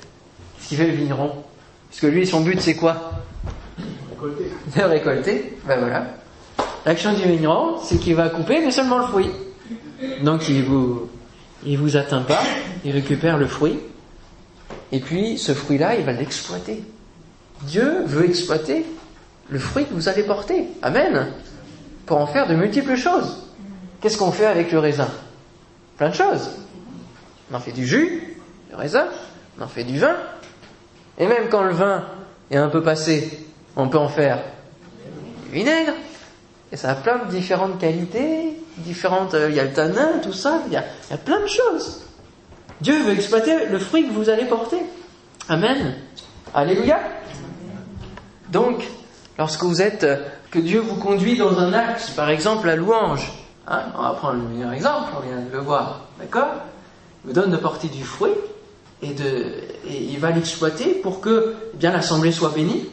Qu'est-ce 0.58 0.68
qu'il 0.68 0.78
fait 0.78 0.88
le 0.88 0.96
vigneron? 0.96 1.32
Parce 1.88 2.00
que 2.00 2.06
lui, 2.08 2.26
son 2.26 2.40
but, 2.40 2.60
c'est 2.60 2.76
quoi? 2.76 3.12
Récolter. 4.10 4.50
De 4.76 4.82
récolter. 4.82 5.58
Ben 5.66 5.78
voilà. 5.78 6.06
L'action 6.84 7.14
du 7.14 7.22
vigneron, 7.22 7.78
c'est 7.82 7.98
qu'il 7.98 8.16
va 8.16 8.28
couper, 8.28 8.60
mais 8.60 8.70
seulement 8.70 8.98
le 8.98 9.06
fruit. 9.06 9.30
Donc 10.22 10.48
il 10.48 10.64
vous, 10.64 11.08
il 11.64 11.78
vous 11.78 11.96
atteint 11.96 12.22
pas, 12.22 12.42
il 12.84 12.92
récupère 12.92 13.38
le 13.38 13.46
fruit, 13.46 13.78
et 14.90 15.00
puis 15.00 15.38
ce 15.38 15.54
fruit-là, 15.54 15.96
il 15.96 16.04
va 16.04 16.12
l'exploiter. 16.12 16.82
Dieu 17.62 18.02
veut 18.04 18.24
exploiter 18.24 18.84
le 19.48 19.58
fruit 19.58 19.86
que 19.86 19.94
vous 19.94 20.08
allez 20.08 20.22
porter. 20.22 20.66
Amen. 20.82 21.28
Pour 22.06 22.18
en 22.18 22.26
faire 22.26 22.46
de 22.46 22.54
multiples 22.54 22.96
choses. 22.96 23.46
Qu'est-ce 24.00 24.18
qu'on 24.18 24.32
fait 24.32 24.46
avec 24.46 24.72
le 24.72 24.78
raisin? 24.80 25.08
Plein 25.96 26.08
de 26.08 26.14
choses. 26.14 26.50
On 27.50 27.54
en 27.54 27.60
fait 27.60 27.72
du 27.72 27.86
jus, 27.86 28.36
le 28.70 28.76
raisin, 28.76 29.06
on 29.58 29.62
en 29.62 29.68
fait 29.68 29.84
du 29.84 29.98
vin, 29.98 30.16
et 31.18 31.26
même 31.26 31.48
quand 31.50 31.62
le 31.62 31.72
vin 31.72 32.04
est 32.50 32.56
un 32.56 32.68
peu 32.68 32.82
passé, 32.82 33.46
on 33.76 33.88
peut 33.88 33.98
en 33.98 34.08
faire 34.08 34.38
du 35.46 35.52
vinaigre, 35.52 35.92
et 36.72 36.76
ça 36.76 36.90
a 36.90 36.94
plein 36.94 37.18
de 37.18 37.30
différentes 37.30 37.78
qualités, 37.78 38.56
différentes, 38.78 39.34
euh, 39.34 39.50
il 39.50 39.56
y 39.56 39.60
a 39.60 39.64
le 39.64 39.72
tanin, 39.72 40.18
tout 40.22 40.32
ça, 40.32 40.62
il 40.66 40.72
y, 40.72 40.76
a, 40.76 40.84
plein 41.18 41.40
de 41.40 41.46
choses. 41.46 42.02
Dieu 42.80 43.02
veut 43.02 43.12
exploiter 43.12 43.66
le 43.66 43.78
fruit 43.78 44.06
que 44.06 44.12
vous 44.12 44.28
allez 44.28 44.44
porter. 44.44 44.78
Amen. 45.48 45.94
Alléluia. 46.54 47.00
Donc, 48.50 48.84
lorsque 49.38 49.62
vous 49.62 49.82
êtes, 49.82 50.04
euh, 50.04 50.16
que 50.50 50.58
Dieu 50.58 50.80
vous 50.80 50.96
conduit 50.96 51.36
dans 51.36 51.58
un 51.58 51.72
axe, 51.72 52.10
par 52.10 52.28
exemple 52.28 52.66
la 52.66 52.76
louange, 52.76 53.32
hein, 53.66 53.84
on 53.96 54.02
va 54.02 54.10
prendre 54.10 54.42
le 54.42 54.48
meilleur 54.48 54.72
exemple, 54.72 55.12
on 55.16 55.26
vient 55.26 55.40
de 55.40 55.52
le 55.52 55.60
voir, 55.60 56.06
d'accord? 56.18 56.54
Il 57.24 57.28
vous 57.28 57.32
donne 57.32 57.50
de 57.50 57.56
porter 57.56 57.88
du 57.88 58.04
fruit 58.04 58.34
et, 59.00 59.14
de, 59.14 59.46
il 59.88 60.18
va 60.18 60.30
l'exploiter 60.30 60.94
pour 60.94 61.20
que 61.20 61.54
eh 61.72 61.76
bien 61.76 61.92
l'assemblée 61.92 62.32
soit 62.32 62.50
bénie, 62.50 62.88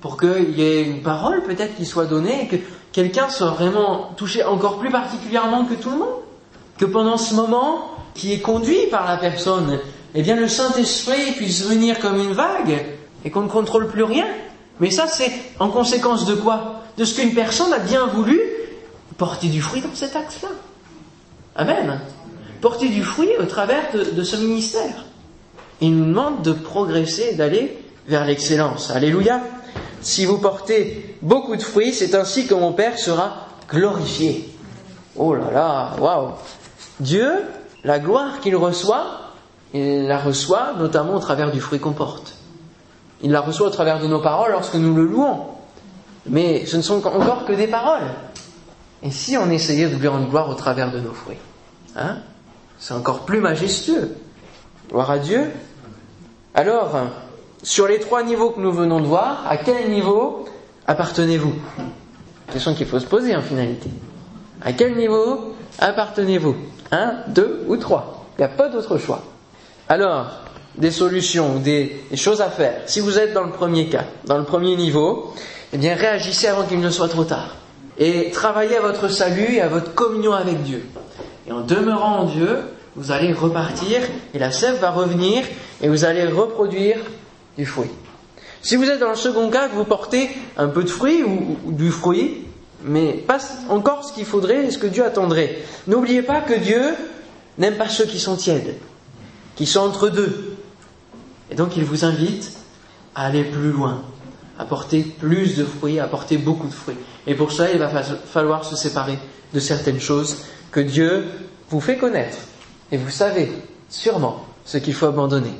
pour 0.00 0.18
qu'il 0.18 0.58
y 0.58 0.62
ait 0.62 0.82
une 0.82 1.02
parole 1.02 1.42
peut-être 1.42 1.76
qui 1.76 1.86
soit 1.86 2.06
donnée, 2.06 2.44
et 2.44 2.48
que 2.48 2.56
quelqu'un 2.98 3.28
soit 3.28 3.50
vraiment 3.50 4.10
touché 4.16 4.42
encore 4.42 4.80
plus 4.80 4.90
particulièrement 4.90 5.64
que 5.64 5.74
tout 5.74 5.88
le 5.90 5.98
monde, 5.98 6.18
que 6.78 6.84
pendant 6.84 7.16
ce 7.16 7.32
moment 7.32 7.92
qui 8.12 8.32
est 8.32 8.40
conduit 8.40 8.88
par 8.90 9.06
la 9.06 9.16
personne, 9.16 9.78
eh 10.16 10.22
bien 10.22 10.34
le 10.34 10.48
Saint-Esprit 10.48 11.30
puisse 11.36 11.64
venir 11.64 12.00
comme 12.00 12.16
une 12.16 12.32
vague 12.32 12.84
et 13.24 13.30
qu'on 13.30 13.42
ne 13.42 13.48
contrôle 13.48 13.86
plus 13.86 14.02
rien. 14.02 14.26
Mais 14.80 14.90
ça, 14.90 15.06
c'est 15.06 15.30
en 15.60 15.68
conséquence 15.68 16.26
de 16.26 16.34
quoi? 16.34 16.82
De 16.96 17.04
ce 17.04 17.14
qu'une 17.14 17.34
personne 17.34 17.72
a 17.72 17.78
bien 17.78 18.04
voulu 18.06 18.40
porter 19.16 19.46
du 19.46 19.62
fruit 19.62 19.80
dans 19.80 19.94
cet 19.94 20.16
axe-là. 20.16 20.48
Amen. 21.54 22.00
Porter 22.60 22.88
du 22.88 23.04
fruit 23.04 23.30
au 23.38 23.44
travers 23.44 23.92
de, 23.92 24.22
ce 24.24 24.34
ministère. 24.34 25.04
Il 25.80 25.96
nous 25.96 26.06
demande 26.06 26.42
de 26.42 26.50
progresser, 26.50 27.34
d'aller 27.34 27.78
vers 28.08 28.24
l'excellence. 28.24 28.90
Alléluia. 28.90 29.40
Si 30.00 30.24
vous 30.24 30.38
portez 30.38 31.16
beaucoup 31.22 31.56
de 31.56 31.62
fruits, 31.62 31.92
c'est 31.92 32.14
ainsi 32.14 32.46
que 32.46 32.54
mon 32.54 32.72
Père 32.72 32.98
sera 32.98 33.48
glorifié. 33.68 34.48
Oh 35.16 35.34
là 35.34 35.50
là, 35.52 35.96
waouh 35.98 36.32
Dieu, 37.00 37.44
la 37.84 37.98
gloire 37.98 38.40
qu'il 38.40 38.56
reçoit, 38.56 39.32
il 39.74 40.06
la 40.06 40.18
reçoit 40.18 40.74
notamment 40.78 41.14
au 41.14 41.20
travers 41.20 41.50
du 41.50 41.60
fruit 41.60 41.80
qu'on 41.80 41.92
porte. 41.92 42.34
Il 43.22 43.32
la 43.32 43.40
reçoit 43.40 43.66
au 43.66 43.70
travers 43.70 44.00
de 44.00 44.06
nos 44.06 44.20
paroles 44.20 44.52
lorsque 44.52 44.74
nous 44.74 44.94
le 44.94 45.04
louons. 45.04 45.40
Mais 46.26 46.66
ce 46.66 46.76
ne 46.76 46.82
sont 46.82 47.04
encore 47.06 47.44
que 47.44 47.52
des 47.52 47.66
paroles. 47.66 48.08
Et 49.02 49.10
si 49.10 49.36
on 49.36 49.50
essayait 49.50 49.88
de 49.88 49.96
lui 49.96 50.08
rendre 50.08 50.28
gloire 50.28 50.48
au 50.48 50.54
travers 50.54 50.90
de 50.90 51.00
nos 51.00 51.12
fruits 51.12 51.38
hein 51.96 52.18
C'est 52.78 52.94
encore 52.94 53.20
plus 53.20 53.40
majestueux. 53.40 54.16
Gloire 54.90 55.10
à 55.10 55.18
Dieu. 55.18 55.50
Alors, 56.54 56.96
sur 57.62 57.88
les 57.88 57.98
trois 57.98 58.22
niveaux 58.22 58.50
que 58.50 58.60
nous 58.60 58.72
venons 58.72 59.00
de 59.00 59.06
voir, 59.06 59.44
à 59.48 59.56
quel 59.56 59.90
niveau 59.90 60.46
appartenez-vous? 60.86 61.54
Question 62.52 62.74
qu'il 62.74 62.86
faut 62.86 63.00
se 63.00 63.06
poser 63.06 63.34
en 63.36 63.42
finalité. 63.42 63.90
À 64.62 64.72
quel 64.72 64.96
niveau 64.96 65.54
appartenez-vous? 65.78 66.56
Un, 66.90 67.14
deux 67.28 67.64
ou 67.68 67.76
trois? 67.76 68.26
Il 68.38 68.42
n'y 68.42 68.44
a 68.44 68.48
pas 68.48 68.68
d'autre 68.68 68.98
choix. 68.98 69.22
Alors, 69.88 70.30
des 70.76 70.90
solutions, 70.90 71.56
des, 71.56 72.04
des, 72.10 72.16
choses 72.16 72.40
à 72.40 72.48
faire. 72.48 72.82
Si 72.86 73.00
vous 73.00 73.18
êtes 73.18 73.32
dans 73.34 73.42
le 73.44 73.50
premier 73.50 73.88
cas, 73.88 74.04
dans 74.24 74.38
le 74.38 74.44
premier 74.44 74.76
niveau, 74.76 75.34
eh 75.72 75.76
bien 75.78 75.94
réagissez 75.94 76.46
avant 76.46 76.64
qu'il 76.64 76.80
ne 76.80 76.90
soit 76.90 77.08
trop 77.08 77.24
tard. 77.24 77.56
Et 77.98 78.30
travaillez 78.30 78.76
à 78.76 78.80
votre 78.80 79.08
salut 79.08 79.54
et 79.54 79.60
à 79.60 79.68
votre 79.68 79.92
communion 79.94 80.32
avec 80.32 80.62
Dieu. 80.62 80.86
Et 81.48 81.52
en 81.52 81.60
demeurant 81.60 82.20
en 82.20 82.24
Dieu, 82.24 82.60
vous 82.94 83.10
allez 83.10 83.32
repartir 83.32 84.00
et 84.34 84.38
la 84.38 84.52
sève 84.52 84.78
va 84.80 84.90
revenir 84.90 85.44
et 85.82 85.88
vous 85.88 86.04
allez 86.04 86.24
reproduire 86.26 86.98
du 87.58 87.66
fruit. 87.66 87.90
Si 88.62 88.76
vous 88.76 88.84
êtes 88.84 89.00
dans 89.00 89.10
le 89.10 89.16
second 89.16 89.50
cas, 89.50 89.68
vous 89.68 89.84
portez 89.84 90.30
un 90.56 90.68
peu 90.68 90.84
de 90.84 90.88
fruit 90.88 91.22
ou, 91.22 91.72
du 91.72 91.90
fruit, 91.90 92.44
mais 92.82 93.12
pas 93.12 93.38
encore 93.68 94.04
ce 94.04 94.12
qu'il 94.12 94.24
faudrait 94.24 94.66
et 94.66 94.70
ce 94.70 94.78
que 94.78 94.86
Dieu 94.86 95.04
attendrait. 95.04 95.58
N'oubliez 95.86 96.22
pas 96.22 96.40
que 96.40 96.54
Dieu 96.54 96.94
n'aime 97.58 97.76
pas 97.76 97.88
ceux 97.88 98.06
qui 98.06 98.20
sont 98.20 98.36
tièdes, 98.36 98.76
qui 99.56 99.66
sont 99.66 99.80
entre 99.80 100.08
deux. 100.08 100.56
Et 101.50 101.54
donc 101.54 101.76
il 101.76 101.84
vous 101.84 102.04
invite 102.04 102.52
à 103.14 103.26
aller 103.26 103.44
plus 103.44 103.72
loin, 103.72 104.02
à 104.58 104.64
porter 104.64 105.02
plus 105.02 105.56
de 105.56 105.64
fruits, 105.64 105.98
à 105.98 106.06
porter 106.06 106.38
beaucoup 106.38 106.68
de 106.68 106.74
fruits. 106.74 106.96
Et 107.26 107.34
pour 107.34 107.52
ça, 107.52 107.70
il 107.72 107.78
va 107.78 107.88
falloir 107.88 108.64
se 108.64 108.76
séparer 108.76 109.18
de 109.52 109.60
certaines 109.60 110.00
choses 110.00 110.38
que 110.70 110.80
Dieu 110.80 111.24
vous 111.70 111.80
fait 111.80 111.96
connaître. 111.96 112.38
Et 112.92 112.96
vous 112.96 113.10
savez 113.10 113.50
sûrement 113.88 114.44
ce 114.64 114.78
qu'il 114.78 114.94
faut 114.94 115.06
abandonner. 115.06 115.54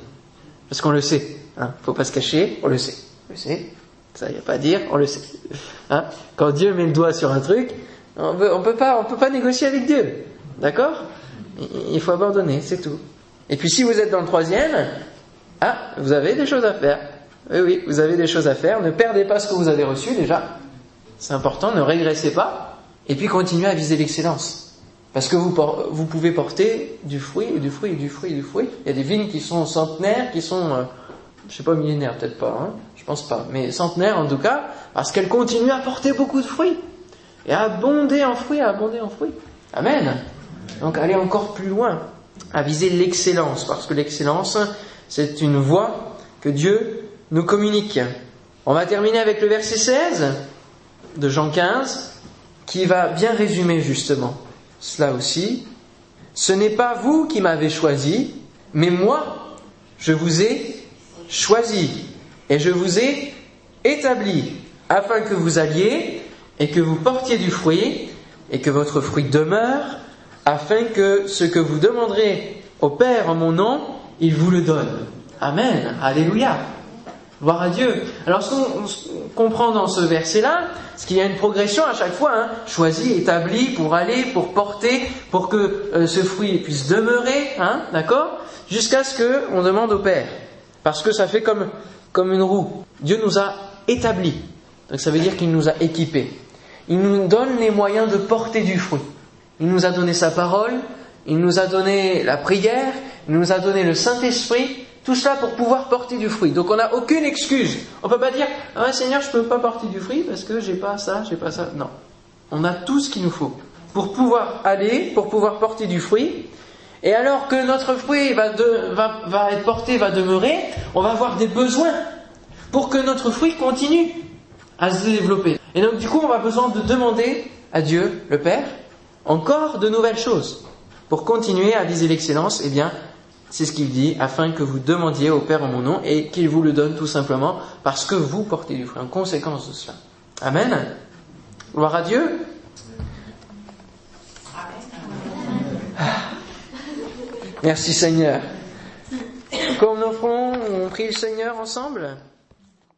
Parce 0.68 0.80
qu'on 0.80 0.90
le 0.90 1.00
sait. 1.00 1.37
Hein. 1.58 1.72
Faut 1.82 1.92
pas 1.92 2.04
se 2.04 2.12
cacher, 2.12 2.58
on 2.62 2.68
le 2.68 2.78
sait. 2.78 2.94
On 3.28 3.32
le 3.32 3.38
sait. 3.38 3.66
Ça, 4.14 4.30
y 4.30 4.36
a 4.36 4.40
pas 4.40 4.54
à 4.54 4.58
dire, 4.58 4.80
on 4.90 4.96
le 4.96 5.06
sait. 5.06 5.20
Hein 5.90 6.04
Quand 6.36 6.50
Dieu 6.50 6.72
met 6.74 6.86
le 6.86 6.92
doigt 6.92 7.12
sur 7.12 7.32
un 7.32 7.40
truc, 7.40 7.70
on 8.16 8.34
on 8.40 8.62
peut 8.62 8.74
pas, 8.74 8.98
on 9.00 9.04
peut 9.04 9.16
pas 9.16 9.30
négocier 9.30 9.66
avec 9.66 9.86
Dieu. 9.86 10.24
D'accord? 10.58 11.04
Il 11.92 12.00
faut 12.00 12.12
abandonner, 12.12 12.60
c'est 12.60 12.80
tout. 12.80 12.98
Et 13.48 13.56
puis 13.56 13.70
si 13.70 13.82
vous 13.82 13.98
êtes 13.98 14.10
dans 14.10 14.20
le 14.20 14.26
troisième, 14.26 14.88
ah, 15.60 15.76
vous 15.98 16.12
avez 16.12 16.34
des 16.34 16.46
choses 16.46 16.64
à 16.64 16.74
faire. 16.74 16.98
Oui, 17.50 17.60
oui, 17.60 17.82
vous 17.86 18.00
avez 18.00 18.16
des 18.16 18.26
choses 18.26 18.46
à 18.46 18.54
faire. 18.54 18.80
Ne 18.82 18.90
perdez 18.90 19.24
pas 19.24 19.40
ce 19.40 19.48
que 19.48 19.54
vous 19.54 19.68
avez 19.68 19.84
reçu 19.84 20.14
déjà. 20.14 20.58
C'est 21.18 21.32
important, 21.32 21.74
ne 21.74 21.80
régressez 21.80 22.32
pas. 22.32 22.78
Et 23.08 23.14
puis 23.14 23.26
continuez 23.26 23.66
à 23.66 23.74
viser 23.74 23.96
l'excellence. 23.96 24.76
Parce 25.14 25.28
que 25.28 25.36
vous, 25.36 26.04
pouvez 26.04 26.32
porter 26.32 26.98
du 27.04 27.18
fruit, 27.18 27.58
du 27.58 27.70
fruit, 27.70 27.94
du 27.94 28.08
fruit, 28.08 28.34
du 28.34 28.42
fruit. 28.42 28.68
Il 28.84 28.88
y 28.88 28.90
a 28.90 28.94
des 28.94 29.02
vignes 29.02 29.28
qui 29.28 29.40
sont 29.40 29.64
centenaires, 29.64 30.30
qui 30.30 30.42
sont, 30.42 30.70
euh, 30.70 30.82
je 31.48 31.56
sais 31.56 31.62
pas, 31.62 31.74
millénaires 31.74 32.16
peut-être 32.16 32.38
pas, 32.38 32.58
hein, 32.60 32.70
je 32.96 33.04
pense 33.04 33.26
pas, 33.26 33.46
mais 33.50 33.70
centenaires 33.70 34.18
en 34.18 34.26
tout 34.26 34.38
cas, 34.38 34.68
parce 34.94 35.12
qu'elles 35.12 35.28
continuent 35.28 35.70
à 35.70 35.78
porter 35.78 36.12
beaucoup 36.12 36.40
de 36.40 36.46
fruits. 36.46 36.76
Et 37.46 37.52
à 37.52 37.62
abonder 37.62 38.24
en 38.24 38.34
fruits, 38.34 38.60
à 38.60 38.68
abonder 38.68 39.00
en 39.00 39.08
fruits. 39.08 39.32
Amen. 39.72 40.16
Donc 40.80 40.98
allez 40.98 41.14
encore 41.14 41.54
plus 41.54 41.68
loin, 41.68 42.00
à 42.52 42.62
viser 42.62 42.90
l'excellence, 42.90 43.64
parce 43.64 43.86
que 43.86 43.94
l'excellence, 43.94 44.58
c'est 45.08 45.40
une 45.40 45.56
voie 45.56 46.16
que 46.40 46.50
Dieu 46.50 47.08
nous 47.30 47.44
communique. 47.44 48.00
On 48.66 48.74
va 48.74 48.84
terminer 48.84 49.18
avec 49.18 49.40
le 49.40 49.48
verset 49.48 49.78
16 49.78 50.34
de 51.16 51.28
Jean 51.28 51.50
15, 51.50 52.12
qui 52.66 52.84
va 52.84 53.08
bien 53.08 53.32
résumer 53.32 53.80
justement 53.80 54.34
cela 54.78 55.12
aussi. 55.12 55.66
Ce 56.34 56.52
n'est 56.52 56.70
pas 56.70 56.94
vous 56.94 57.26
qui 57.26 57.40
m'avez 57.40 57.70
choisi, 57.70 58.34
mais 58.74 58.90
moi, 58.90 59.56
je 59.98 60.12
vous 60.12 60.42
ai 60.42 60.77
choisi 61.28 62.06
et 62.50 62.58
je 62.58 62.70
vous 62.70 62.98
ai 62.98 63.34
établi 63.84 64.52
afin 64.88 65.20
que 65.20 65.34
vous 65.34 65.58
alliez 65.58 66.22
et 66.58 66.68
que 66.68 66.80
vous 66.80 66.96
portiez 66.96 67.38
du 67.38 67.50
fruit 67.50 68.08
et 68.50 68.60
que 68.60 68.70
votre 68.70 69.00
fruit 69.00 69.24
demeure, 69.24 69.84
afin 70.46 70.84
que 70.84 71.26
ce 71.26 71.44
que 71.44 71.58
vous 71.58 71.78
demanderez 71.78 72.62
au 72.80 72.90
Père 72.90 73.28
en 73.28 73.34
mon 73.34 73.52
nom, 73.52 73.80
il 74.20 74.34
vous 74.34 74.50
le 74.50 74.62
donne. 74.62 75.06
Amen. 75.40 75.96
Alléluia. 76.02 76.56
Gloire 77.40 77.62
à 77.62 77.68
Dieu. 77.68 78.02
Alors 78.26 78.42
ce 78.42 78.54
qu'on 78.54 78.86
comprend 79.34 79.70
dans 79.70 79.86
ce 79.86 80.00
verset-là, 80.00 80.62
c'est 80.96 81.06
qu'il 81.06 81.18
y 81.18 81.20
a 81.20 81.26
une 81.26 81.36
progression 81.36 81.84
à 81.84 81.94
chaque 81.94 82.14
fois, 82.14 82.32
hein, 82.34 82.48
choisi, 82.66 83.12
établi 83.12 83.66
pour 83.74 83.94
aller, 83.94 84.24
pour 84.32 84.52
porter, 84.54 85.02
pour 85.30 85.48
que 85.48 85.90
euh, 85.94 86.06
ce 86.08 86.20
fruit 86.20 86.58
puisse 86.58 86.88
demeurer, 86.88 87.50
hein, 87.60 87.82
d'accord? 87.92 88.38
Jusqu'à 88.68 89.04
ce 89.04 89.22
qu'on 89.22 89.62
demande 89.62 89.92
au 89.92 90.00
Père. 90.00 90.26
Parce 90.82 91.02
que 91.02 91.12
ça 91.12 91.26
fait 91.26 91.42
comme, 91.42 91.68
comme 92.12 92.32
une 92.32 92.42
roue. 92.42 92.84
Dieu 93.00 93.20
nous 93.24 93.38
a 93.38 93.54
établis. 93.86 94.34
Donc 94.90 95.00
ça 95.00 95.10
veut 95.10 95.18
dire 95.18 95.36
qu'il 95.36 95.50
nous 95.50 95.68
a 95.68 95.72
équipés. 95.80 96.32
Il 96.88 97.00
nous 97.00 97.28
donne 97.28 97.58
les 97.58 97.70
moyens 97.70 98.10
de 98.10 98.16
porter 98.16 98.62
du 98.62 98.78
fruit. 98.78 99.00
Il 99.60 99.68
nous 99.68 99.84
a 99.84 99.90
donné 99.90 100.14
sa 100.14 100.30
parole, 100.30 100.74
il 101.26 101.38
nous 101.38 101.58
a 101.58 101.66
donné 101.66 102.22
la 102.22 102.36
prière, 102.36 102.92
il 103.28 103.34
nous 103.34 103.52
a 103.52 103.58
donné 103.58 103.82
le 103.82 103.94
Saint-Esprit, 103.94 104.84
tout 105.04 105.14
cela 105.14 105.36
pour 105.36 105.50
pouvoir 105.56 105.88
porter 105.88 106.16
du 106.16 106.28
fruit. 106.28 106.52
Donc 106.52 106.70
on 106.70 106.76
n'a 106.76 106.94
aucune 106.94 107.24
excuse. 107.24 107.78
On 108.02 108.08
ne 108.08 108.14
peut 108.14 108.20
pas 108.20 108.30
dire 108.30 108.46
ah, 108.76 108.92
Seigneur, 108.92 109.20
je 109.20 109.28
ne 109.28 109.32
peux 109.32 109.48
pas 109.48 109.58
porter 109.58 109.88
du 109.88 110.00
fruit 110.00 110.22
parce 110.22 110.44
que 110.44 110.60
j'ai 110.60 110.74
pas 110.74 110.96
ça, 110.96 111.24
j'ai 111.28 111.36
pas 111.36 111.50
ça. 111.50 111.70
Non. 111.76 111.88
On 112.50 112.64
a 112.64 112.72
tout 112.72 113.00
ce 113.00 113.10
qu'il 113.10 113.22
nous 113.22 113.30
faut 113.30 113.56
pour 113.92 114.12
pouvoir 114.12 114.60
aller, 114.64 115.10
pour 115.14 115.28
pouvoir 115.28 115.58
porter 115.58 115.86
du 115.86 116.00
fruit. 116.00 116.46
Et 117.02 117.14
alors 117.14 117.48
que 117.48 117.66
notre 117.66 117.94
fruit 117.94 118.34
va, 118.34 118.46
être 119.52 119.64
porté, 119.64 119.98
va 119.98 120.10
demeurer, 120.10 120.58
on 120.94 121.02
va 121.02 121.10
avoir 121.10 121.36
des 121.36 121.46
besoins 121.46 121.92
pour 122.72 122.88
que 122.88 122.98
notre 122.98 123.30
fruit 123.30 123.54
continue 123.54 124.12
à 124.78 124.90
se 124.90 125.06
développer. 125.06 125.58
Et 125.74 125.82
donc 125.82 125.98
du 125.98 126.08
coup, 126.08 126.20
on 126.22 126.28
va 126.28 126.38
besoin 126.38 126.68
de 126.70 126.80
demander 126.80 127.50
à 127.72 127.82
Dieu, 127.82 128.22
le 128.28 128.40
Père, 128.40 128.64
encore 129.24 129.78
de 129.78 129.88
nouvelles 129.88 130.18
choses. 130.18 130.64
Pour 131.08 131.24
continuer 131.24 131.74
à 131.74 131.84
viser 131.84 132.08
l'excellence, 132.08 132.62
eh 132.64 132.68
bien, 132.68 132.92
c'est 133.50 133.64
ce 133.64 133.72
qu'il 133.72 133.90
dit, 133.90 134.16
afin 134.20 134.50
que 134.50 134.62
vous 134.62 134.78
demandiez 134.78 135.30
au 135.30 135.40
Père 135.40 135.62
en 135.62 135.68
mon 135.68 135.80
nom 135.80 136.00
et 136.04 136.28
qu'il 136.28 136.48
vous 136.48 136.62
le 136.62 136.72
donne 136.72 136.96
tout 136.96 137.06
simplement 137.06 137.56
parce 137.82 138.04
que 138.04 138.14
vous 138.14 138.42
portez 138.42 138.74
du 138.74 138.84
fruit 138.86 139.02
en 139.02 139.06
conséquence 139.06 139.68
de 139.68 139.72
cela. 139.72 139.94
Amen. 140.42 140.94
Gloire 141.74 141.94
à 141.94 142.02
Dieu. 142.02 142.38
Merci 147.62 147.92
Seigneur. 147.92 148.40
Comme 149.80 149.98
nous 149.98 150.12
ferons, 150.12 150.52
on 150.84 150.88
prie 150.88 151.06
le 151.06 151.12
Seigneur 151.12 151.58
ensemble? 151.58 152.16